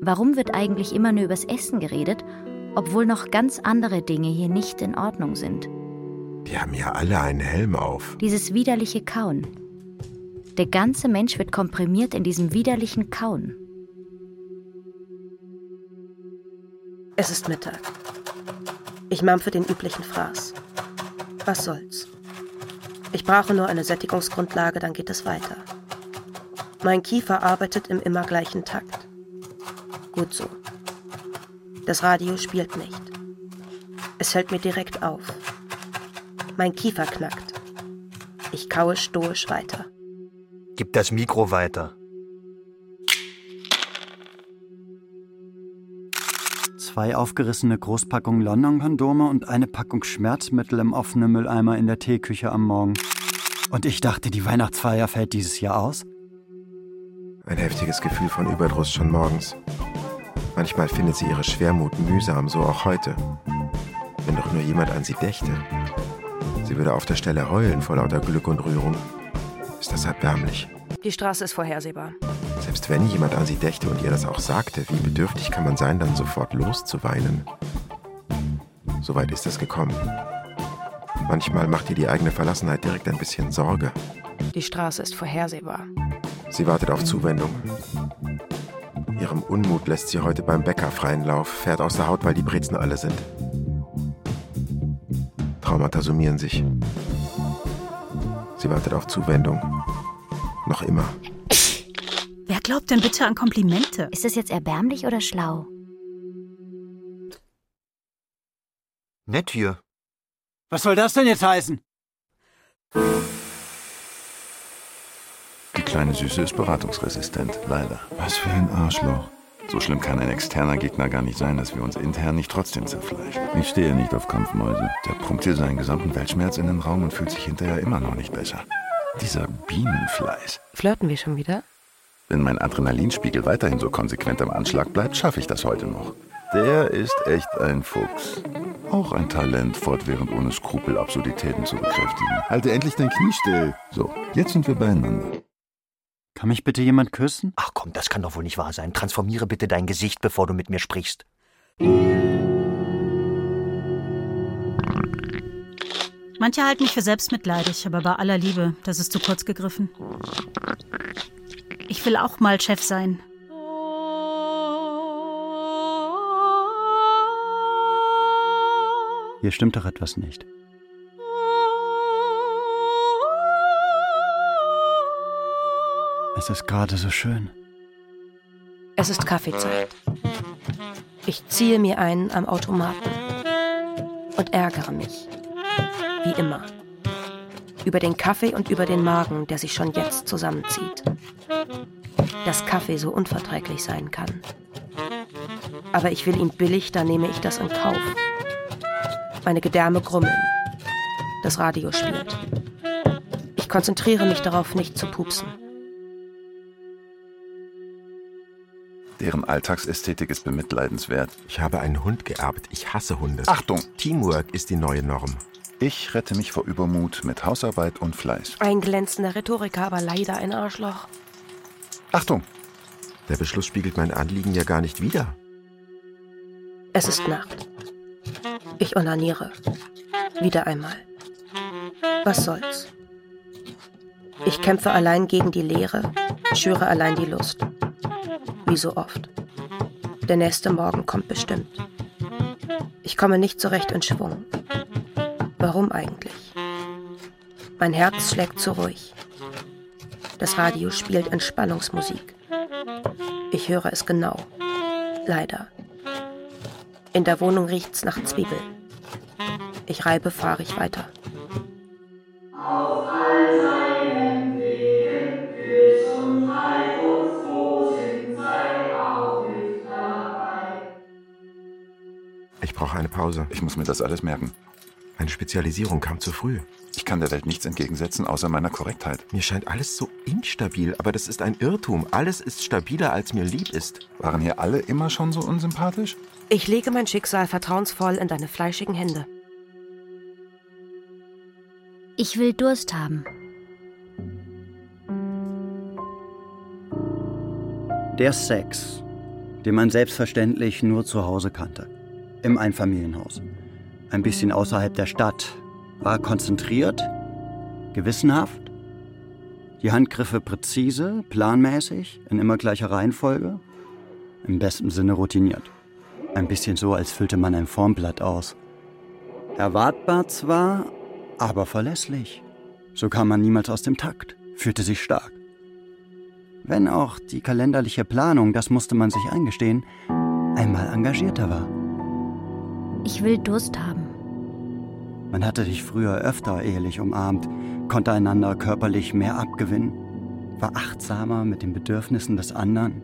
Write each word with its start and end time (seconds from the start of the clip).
Warum 0.00 0.36
wird 0.36 0.54
eigentlich 0.54 0.94
immer 0.94 1.12
nur 1.12 1.24
übers 1.24 1.44
Essen 1.44 1.80
geredet, 1.80 2.24
obwohl 2.74 3.04
noch 3.04 3.30
ganz 3.30 3.58
andere 3.58 4.02
Dinge 4.02 4.28
hier 4.28 4.48
nicht 4.48 4.80
in 4.80 4.96
Ordnung 4.96 5.34
sind? 5.34 5.68
Die 6.46 6.58
haben 6.58 6.72
ja 6.72 6.92
alle 6.92 7.20
einen 7.20 7.40
Helm 7.40 7.74
auf. 7.74 8.16
Dieses 8.20 8.54
widerliche 8.54 9.02
Kauen. 9.04 9.46
Der 10.56 10.66
ganze 10.66 11.08
Mensch 11.08 11.38
wird 11.38 11.52
komprimiert 11.52 12.14
in 12.14 12.24
diesem 12.24 12.52
widerlichen 12.52 13.10
Kauen. 13.10 13.54
Es 17.16 17.30
ist 17.30 17.48
Mittag. 17.48 17.80
Ich 19.08 19.22
mampfe 19.22 19.50
den 19.50 19.64
üblichen 19.64 20.04
Fraß. 20.04 20.54
Was 21.44 21.64
soll's? 21.64 22.08
Ich 23.12 23.24
brauche 23.24 23.54
nur 23.54 23.66
eine 23.66 23.82
Sättigungsgrundlage, 23.82 24.78
dann 24.78 24.92
geht 24.92 25.10
es 25.10 25.24
weiter. 25.24 25.56
Mein 26.84 27.02
Kiefer 27.02 27.42
arbeitet 27.42 27.88
im 27.88 28.00
immer 28.00 28.22
gleichen 28.22 28.64
Takt. 28.64 29.07
Gut 30.18 30.34
so. 30.34 30.48
Das 31.86 32.02
Radio 32.02 32.36
spielt 32.36 32.76
nicht. 32.76 33.00
Es 34.18 34.32
fällt 34.32 34.50
mir 34.50 34.58
direkt 34.58 35.04
auf. 35.04 35.20
Mein 36.56 36.74
Kiefer 36.74 37.06
knackt. 37.06 37.54
Ich 38.50 38.68
kaue 38.68 38.96
stoisch 38.96 39.48
weiter. 39.48 39.84
Gib 40.74 40.92
das 40.92 41.12
Mikro 41.12 41.52
weiter. 41.52 41.94
Zwei 46.78 47.14
aufgerissene 47.14 47.78
Großpackungen 47.78 48.42
London-Kondome 48.42 49.28
und 49.28 49.48
eine 49.48 49.68
Packung 49.68 50.02
Schmerzmittel 50.02 50.80
im 50.80 50.94
offenen 50.94 51.30
Mülleimer 51.30 51.78
in 51.78 51.86
der 51.86 52.00
Teeküche 52.00 52.50
am 52.50 52.64
Morgen. 52.64 52.94
Und 53.70 53.86
ich 53.86 54.00
dachte, 54.00 54.32
die 54.32 54.44
Weihnachtsfeier 54.44 55.06
fällt 55.06 55.32
dieses 55.32 55.60
Jahr 55.60 55.80
aus. 55.80 56.04
Ein 57.46 57.58
heftiges 57.58 58.00
Gefühl 58.00 58.28
von 58.28 58.50
Überdruss 58.50 58.90
schon 58.90 59.12
morgens. 59.12 59.54
Manchmal 60.58 60.88
findet 60.88 61.14
sie 61.14 61.26
ihre 61.26 61.44
Schwermut 61.44 61.96
mühsam, 62.00 62.48
so 62.48 62.58
auch 62.58 62.84
heute. 62.84 63.14
Wenn 64.26 64.34
doch 64.34 64.52
nur 64.52 64.60
jemand 64.60 64.90
an 64.90 65.04
sie 65.04 65.14
dächte. 65.14 65.52
Sie 66.64 66.76
würde 66.76 66.94
auf 66.94 67.06
der 67.06 67.14
Stelle 67.14 67.48
heulen 67.48 67.80
vor 67.80 67.94
lauter 67.94 68.18
Glück 68.18 68.48
und 68.48 68.58
Rührung. 68.58 68.96
Ist 69.78 69.92
das 69.92 70.04
erbärmlich. 70.04 70.66
Die 71.04 71.12
Straße 71.12 71.44
ist 71.44 71.52
vorhersehbar. 71.52 72.10
Selbst 72.58 72.90
wenn 72.90 73.08
jemand 73.08 73.36
an 73.36 73.46
sie 73.46 73.54
dächte 73.54 73.88
und 73.88 74.02
ihr 74.02 74.10
das 74.10 74.26
auch 74.26 74.40
sagte, 74.40 74.84
wie 74.88 74.98
bedürftig 74.98 75.52
kann 75.52 75.62
man 75.62 75.76
sein, 75.76 76.00
dann 76.00 76.16
sofort 76.16 76.52
loszuweinen? 76.54 77.44
Soweit 79.00 79.30
ist 79.30 79.46
es 79.46 79.60
gekommen. 79.60 79.94
Manchmal 81.28 81.68
macht 81.68 81.88
ihr 81.88 81.94
die 81.94 82.08
eigene 82.08 82.32
Verlassenheit 82.32 82.82
direkt 82.82 83.06
ein 83.06 83.18
bisschen 83.18 83.52
Sorge. 83.52 83.92
Die 84.56 84.62
Straße 84.62 85.02
ist 85.02 85.14
vorhersehbar. 85.14 85.84
Sie 86.50 86.66
wartet 86.66 86.90
auf 86.90 87.04
Zuwendung. 87.04 87.54
Ihrem 89.20 89.42
Unmut 89.42 89.88
lässt 89.88 90.08
sie 90.08 90.20
heute 90.20 90.42
beim 90.42 90.62
Bäcker 90.62 90.90
freien 90.90 91.24
Lauf, 91.24 91.48
fährt 91.48 91.80
aus 91.80 91.96
der 91.96 92.06
Haut, 92.06 92.24
weil 92.24 92.34
die 92.34 92.42
Brezen 92.42 92.76
alle 92.76 92.96
sind. 92.96 93.14
Traumata 95.60 96.00
summieren 96.02 96.38
sich. 96.38 96.64
Sie 98.58 98.70
wartet 98.70 98.94
auf 98.94 99.06
Zuwendung. 99.06 99.60
Noch 100.66 100.82
immer. 100.82 101.08
Wer 102.46 102.60
glaubt 102.60 102.90
denn 102.90 103.00
bitte 103.00 103.26
an 103.26 103.34
Komplimente? 103.34 104.08
Ist 104.12 104.24
das 104.24 104.34
jetzt 104.34 104.50
erbärmlich 104.50 105.04
oder 105.04 105.20
schlau? 105.20 105.66
Nett 109.26 109.50
hier. 109.50 109.80
Was 110.70 110.82
soll 110.82 110.94
das 110.94 111.14
denn 111.14 111.26
jetzt 111.26 111.42
heißen? 111.42 111.80
Die 115.78 115.82
kleine 115.82 116.12
Süße 116.12 116.42
ist 116.42 116.56
beratungsresistent, 116.56 117.56
leider. 117.68 118.00
Was 118.18 118.36
für 118.36 118.50
ein 118.50 118.68
Arschloch. 118.70 119.28
So 119.68 119.78
schlimm 119.78 120.00
kann 120.00 120.18
ein 120.18 120.28
externer 120.28 120.76
Gegner 120.76 121.08
gar 121.08 121.22
nicht 121.22 121.38
sein, 121.38 121.56
dass 121.56 121.76
wir 121.76 121.84
uns 121.84 121.94
intern 121.94 122.34
nicht 122.34 122.50
trotzdem 122.50 122.84
zerfleischen. 122.86 123.42
Ich 123.60 123.68
stehe 123.68 123.94
nicht 123.94 124.12
auf 124.12 124.26
Kampfmäuse. 124.26 124.90
Der 125.06 125.12
pumpt 125.12 125.44
hier 125.44 125.54
seinen 125.54 125.76
gesamten 125.76 126.12
Weltschmerz 126.16 126.58
in 126.58 126.66
den 126.66 126.80
Raum 126.80 127.04
und 127.04 127.12
fühlt 127.12 127.30
sich 127.30 127.44
hinterher 127.44 127.78
immer 127.78 128.00
noch 128.00 128.16
nicht 128.16 128.32
besser. 128.32 128.64
Dieser 129.20 129.46
Bienenfleiß. 129.68 130.60
Flirten 130.74 131.08
wir 131.08 131.16
schon 131.16 131.36
wieder? 131.36 131.62
Wenn 132.28 132.42
mein 132.42 132.58
Adrenalinspiegel 132.58 133.46
weiterhin 133.46 133.78
so 133.78 133.88
konsequent 133.88 134.42
am 134.42 134.50
Anschlag 134.50 134.92
bleibt, 134.92 135.16
schaffe 135.16 135.38
ich 135.38 135.46
das 135.46 135.64
heute 135.64 135.86
noch. 135.86 136.12
Der 136.52 136.90
ist 136.90 137.16
echt 137.26 137.48
ein 137.60 137.84
Fuchs. 137.84 138.42
Auch 138.90 139.12
ein 139.12 139.28
Talent, 139.28 139.76
fortwährend 139.76 140.32
ohne 140.32 140.50
Skrupel 140.50 140.98
Absurditäten 140.98 141.64
zu 141.64 141.76
bekräftigen. 141.76 142.42
Halte 142.48 142.72
endlich 142.72 142.96
dein 142.96 143.10
Knie 143.10 143.32
still. 143.32 143.74
So, 143.92 144.12
jetzt 144.34 144.54
sind 144.54 144.66
wir 144.66 144.74
beieinander. 144.74 145.38
Kann 146.38 146.50
mich 146.50 146.62
bitte 146.62 146.82
jemand 146.82 147.10
küssen? 147.10 147.52
Ach 147.56 147.72
komm, 147.74 147.92
das 147.92 148.10
kann 148.10 148.22
doch 148.22 148.36
wohl 148.36 148.44
nicht 148.44 148.58
wahr 148.58 148.72
sein. 148.72 148.92
Transformiere 148.92 149.48
bitte 149.48 149.66
dein 149.66 149.86
Gesicht, 149.86 150.20
bevor 150.20 150.46
du 150.46 150.54
mit 150.54 150.70
mir 150.70 150.78
sprichst. 150.78 151.26
Manche 156.38 156.62
halten 156.62 156.84
mich 156.84 156.92
für 156.92 157.02
selbstmitleidig, 157.02 157.84
aber 157.88 158.02
bei 158.02 158.12
aller 158.12 158.38
Liebe, 158.38 158.76
das 158.84 159.00
ist 159.00 159.10
zu 159.10 159.18
kurz 159.18 159.44
gegriffen. 159.44 159.90
Ich 161.88 162.06
will 162.06 162.16
auch 162.16 162.38
mal 162.38 162.60
Chef 162.60 162.80
sein. 162.84 163.18
Hier 169.40 169.50
stimmt 169.50 169.74
doch 169.74 169.86
etwas 169.86 170.16
nicht. 170.16 170.46
Es 176.38 176.50
ist 176.50 176.68
gerade 176.68 176.96
so 176.96 177.10
schön. 177.10 177.50
Es 178.94 179.10
ist 179.10 179.26
Kaffeezeit. 179.26 179.88
Ich 181.26 181.44
ziehe 181.48 181.80
mir 181.80 181.98
einen 181.98 182.30
am 182.30 182.46
Automaten 182.46 183.10
und 184.36 184.54
ärgere 184.54 184.92
mich. 184.92 185.26
Wie 186.24 186.38
immer. 186.38 186.64
Über 187.84 187.98
den 187.98 188.16
Kaffee 188.16 188.54
und 188.54 188.70
über 188.70 188.86
den 188.86 189.02
Magen, 189.02 189.48
der 189.48 189.58
sich 189.58 189.72
schon 189.72 189.92
jetzt 189.94 190.28
zusammenzieht. 190.28 191.02
Dass 192.44 192.64
Kaffee 192.66 192.98
so 192.98 193.10
unverträglich 193.10 193.82
sein 193.82 194.12
kann. 194.12 194.40
Aber 195.92 196.12
ich 196.12 196.24
will 196.24 196.36
ihn 196.36 196.50
billig, 196.50 196.92
da 196.92 197.02
nehme 197.02 197.28
ich 197.28 197.40
das 197.40 197.58
in 197.58 197.68
Kauf. 197.68 197.98
Meine 199.44 199.60
Gedärme 199.60 200.00
grummeln. 200.00 200.40
Das 201.42 201.58
Radio 201.58 201.90
spielt. 201.90 202.38
Ich 203.56 203.68
konzentriere 203.68 204.24
mich 204.24 204.40
darauf, 204.40 204.76
nicht 204.76 204.96
zu 204.96 205.06
pupsen. 205.06 205.48
Deren 209.20 209.44
Alltagsästhetik 209.44 210.30
ist 210.30 210.44
bemitleidenswert. 210.44 211.30
Ich 211.48 211.60
habe 211.60 211.80
einen 211.80 212.04
Hund 212.04 212.24
geerbt. 212.24 212.66
Ich 212.70 212.92
hasse 212.94 213.18
Hunde. 213.18 213.42
Achtung! 213.46 213.82
Teamwork 213.96 214.54
ist 214.54 214.70
die 214.70 214.76
neue 214.76 215.02
Norm. 215.02 215.36
Ich 215.80 216.14
rette 216.14 216.36
mich 216.36 216.52
vor 216.52 216.64
Übermut 216.64 217.24
mit 217.24 217.44
Hausarbeit 217.44 218.00
und 218.00 218.14
Fleiß. 218.14 218.56
Ein 218.60 218.80
glänzender 218.80 219.34
Rhetoriker, 219.34 219.86
aber 219.86 220.00
leider 220.00 220.36
ein 220.36 220.52
Arschloch. 220.52 221.08
Achtung! 222.12 222.42
Der 223.28 223.36
Beschluss 223.36 223.66
spiegelt 223.66 223.96
mein 223.96 224.12
Anliegen 224.12 224.54
ja 224.54 224.64
gar 224.64 224.80
nicht 224.80 225.00
wider. 225.00 225.36
Es 226.92 227.08
ist 227.08 227.28
Nacht. 227.28 227.68
Ich 228.78 228.96
onaniere. 228.96 229.52
Wieder 230.40 230.66
einmal. 230.66 230.96
Was 232.24 232.44
soll's? 232.44 232.88
Ich 234.46 234.60
kämpfe 234.62 234.92
allein 234.92 235.26
gegen 235.26 235.50
die 235.50 235.62
Leere, 235.62 236.12
schüre 236.54 236.86
allein 236.86 237.16
die 237.16 237.26
Lust. 237.26 237.58
Wie 238.68 238.76
so 238.76 238.96
oft. 238.96 239.30
Der 240.28 240.36
nächste 240.36 240.70
Morgen 240.70 241.06
kommt 241.06 241.26
bestimmt. 241.26 241.68
Ich 243.02 243.16
komme 243.16 243.38
nicht 243.38 243.62
so 243.62 243.68
recht 243.68 243.90
in 243.92 244.02
Schwung. 244.02 244.44
Warum 245.56 245.90
eigentlich? 245.90 246.52
Mein 247.78 247.94
Herz 247.94 248.32
schlägt 248.32 248.60
zu 248.60 248.72
ruhig. 248.72 249.14
Das 250.38 250.58
Radio 250.58 250.90
spielt 250.90 251.32
Entspannungsmusik. 251.32 252.34
Ich 253.52 253.70
höre 253.70 253.86
es 253.86 254.04
genau. 254.04 254.36
Leider. 255.26 255.68
In 257.14 257.24
der 257.24 257.40
Wohnung 257.40 257.64
riecht's 257.66 258.04
nach 258.04 258.22
Zwiebel. 258.24 258.58
Ich 259.86 260.04
reibe 260.04 260.30
fahrig 260.30 260.78
weiter. 260.78 261.08
Auf 262.52 263.08
all 263.08 263.77
Ich 272.68 272.74
brauche 272.74 272.98
eine 272.98 273.08
Pause. 273.08 273.46
Ich 273.48 273.62
muss 273.62 273.78
mir 273.78 273.84
das 273.84 274.02
alles 274.02 274.22
merken. 274.22 274.52
Eine 275.16 275.30
Spezialisierung 275.30 276.00
kam 276.00 276.20
zu 276.20 276.32
früh. 276.32 276.60
Ich 276.94 277.06
kann 277.06 277.18
der 277.18 277.30
Welt 277.30 277.46
nichts 277.46 277.64
entgegensetzen, 277.64 278.26
außer 278.26 278.50
meiner 278.50 278.68
Korrektheit. 278.68 279.24
Mir 279.32 279.40
scheint 279.40 279.68
alles 279.68 279.96
so 279.96 280.10
instabil, 280.26 280.94
aber 280.98 281.10
das 281.10 281.28
ist 281.28 281.40
ein 281.40 281.56
Irrtum. 281.60 282.06
Alles 282.10 282.42
ist 282.42 282.62
stabiler, 282.62 283.14
als 283.14 283.32
mir 283.32 283.44
lieb 283.44 283.70
ist. 283.70 284.00
Waren 284.18 284.42
hier 284.42 284.60
alle 284.60 284.80
immer 284.80 285.08
schon 285.08 285.32
so 285.32 285.40
unsympathisch? 285.40 286.16
Ich 286.50 286.68
lege 286.68 286.90
mein 286.90 287.06
Schicksal 287.06 287.46
vertrauensvoll 287.46 288.16
in 288.16 288.28
deine 288.28 288.48
fleischigen 288.48 288.94
Hände. 288.94 289.26
Ich 292.18 292.36
will 292.36 292.52
Durst 292.52 292.92
haben. 292.92 293.24
Der 298.18 298.34
Sex, 298.34 299.02
den 299.64 299.74
man 299.74 299.88
selbstverständlich 299.88 300.82
nur 300.82 301.06
zu 301.06 301.24
Hause 301.24 301.50
kannte. 301.50 301.97
Im 302.42 302.56
Einfamilienhaus. 302.56 303.42
Ein 304.10 304.22
bisschen 304.22 304.52
außerhalb 304.52 304.94
der 304.94 305.06
Stadt. 305.06 305.54
War 306.00 306.18
konzentriert, 306.18 307.02
gewissenhaft, 307.94 308.60
die 309.82 309.92
Handgriffe 309.92 310.40
präzise, 310.40 311.24
planmäßig, 311.28 312.20
in 312.30 312.38
immer 312.38 312.56
gleicher 312.56 312.90
Reihenfolge, 312.90 313.58
im 314.46 314.58
besten 314.58 314.90
Sinne 314.90 315.12
routiniert. 315.12 315.70
Ein 316.34 316.48
bisschen 316.48 316.76
so, 316.76 316.94
als 316.94 317.10
füllte 317.10 317.36
man 317.36 317.54
ein 317.54 317.66
Formblatt 317.66 318.22
aus. 318.22 318.56
Erwartbar 319.56 320.28
zwar, 320.28 320.86
aber 321.38 321.66
verlässlich. 321.66 322.42
So 322.94 323.08
kam 323.08 323.28
man 323.28 323.40
niemals 323.40 323.70
aus 323.70 323.82
dem 323.82 323.96
Takt, 323.96 324.36
fühlte 324.56 324.82
sich 324.82 325.02
stark. 325.02 325.32
Wenn 326.64 326.86
auch 326.86 327.18
die 327.18 327.40
kalenderliche 327.40 328.04
Planung, 328.04 328.52
das 328.52 328.70
musste 328.70 328.94
man 328.94 329.10
sich 329.10 329.22
eingestehen, 329.30 329.84
einmal 330.56 330.92
engagierter 330.92 331.48
war. 331.48 331.77
Ich 333.10 333.22
will 333.22 333.38
Durst 333.38 333.78
haben. 333.78 334.02
Man 335.32 335.42
hatte 335.42 335.64
dich 335.64 335.82
früher 335.82 336.18
öfter 336.18 336.62
ehelich 336.62 337.00
umarmt, 337.00 337.48
konnte 337.88 338.12
einander 338.12 338.54
körperlich 338.54 339.14
mehr 339.14 339.38
abgewinnen, 339.38 339.94
war 340.60 340.76
achtsamer 340.76 341.46
mit 341.46 341.62
den 341.62 341.72
Bedürfnissen 341.72 342.36
des 342.36 342.52
anderen. 342.52 343.00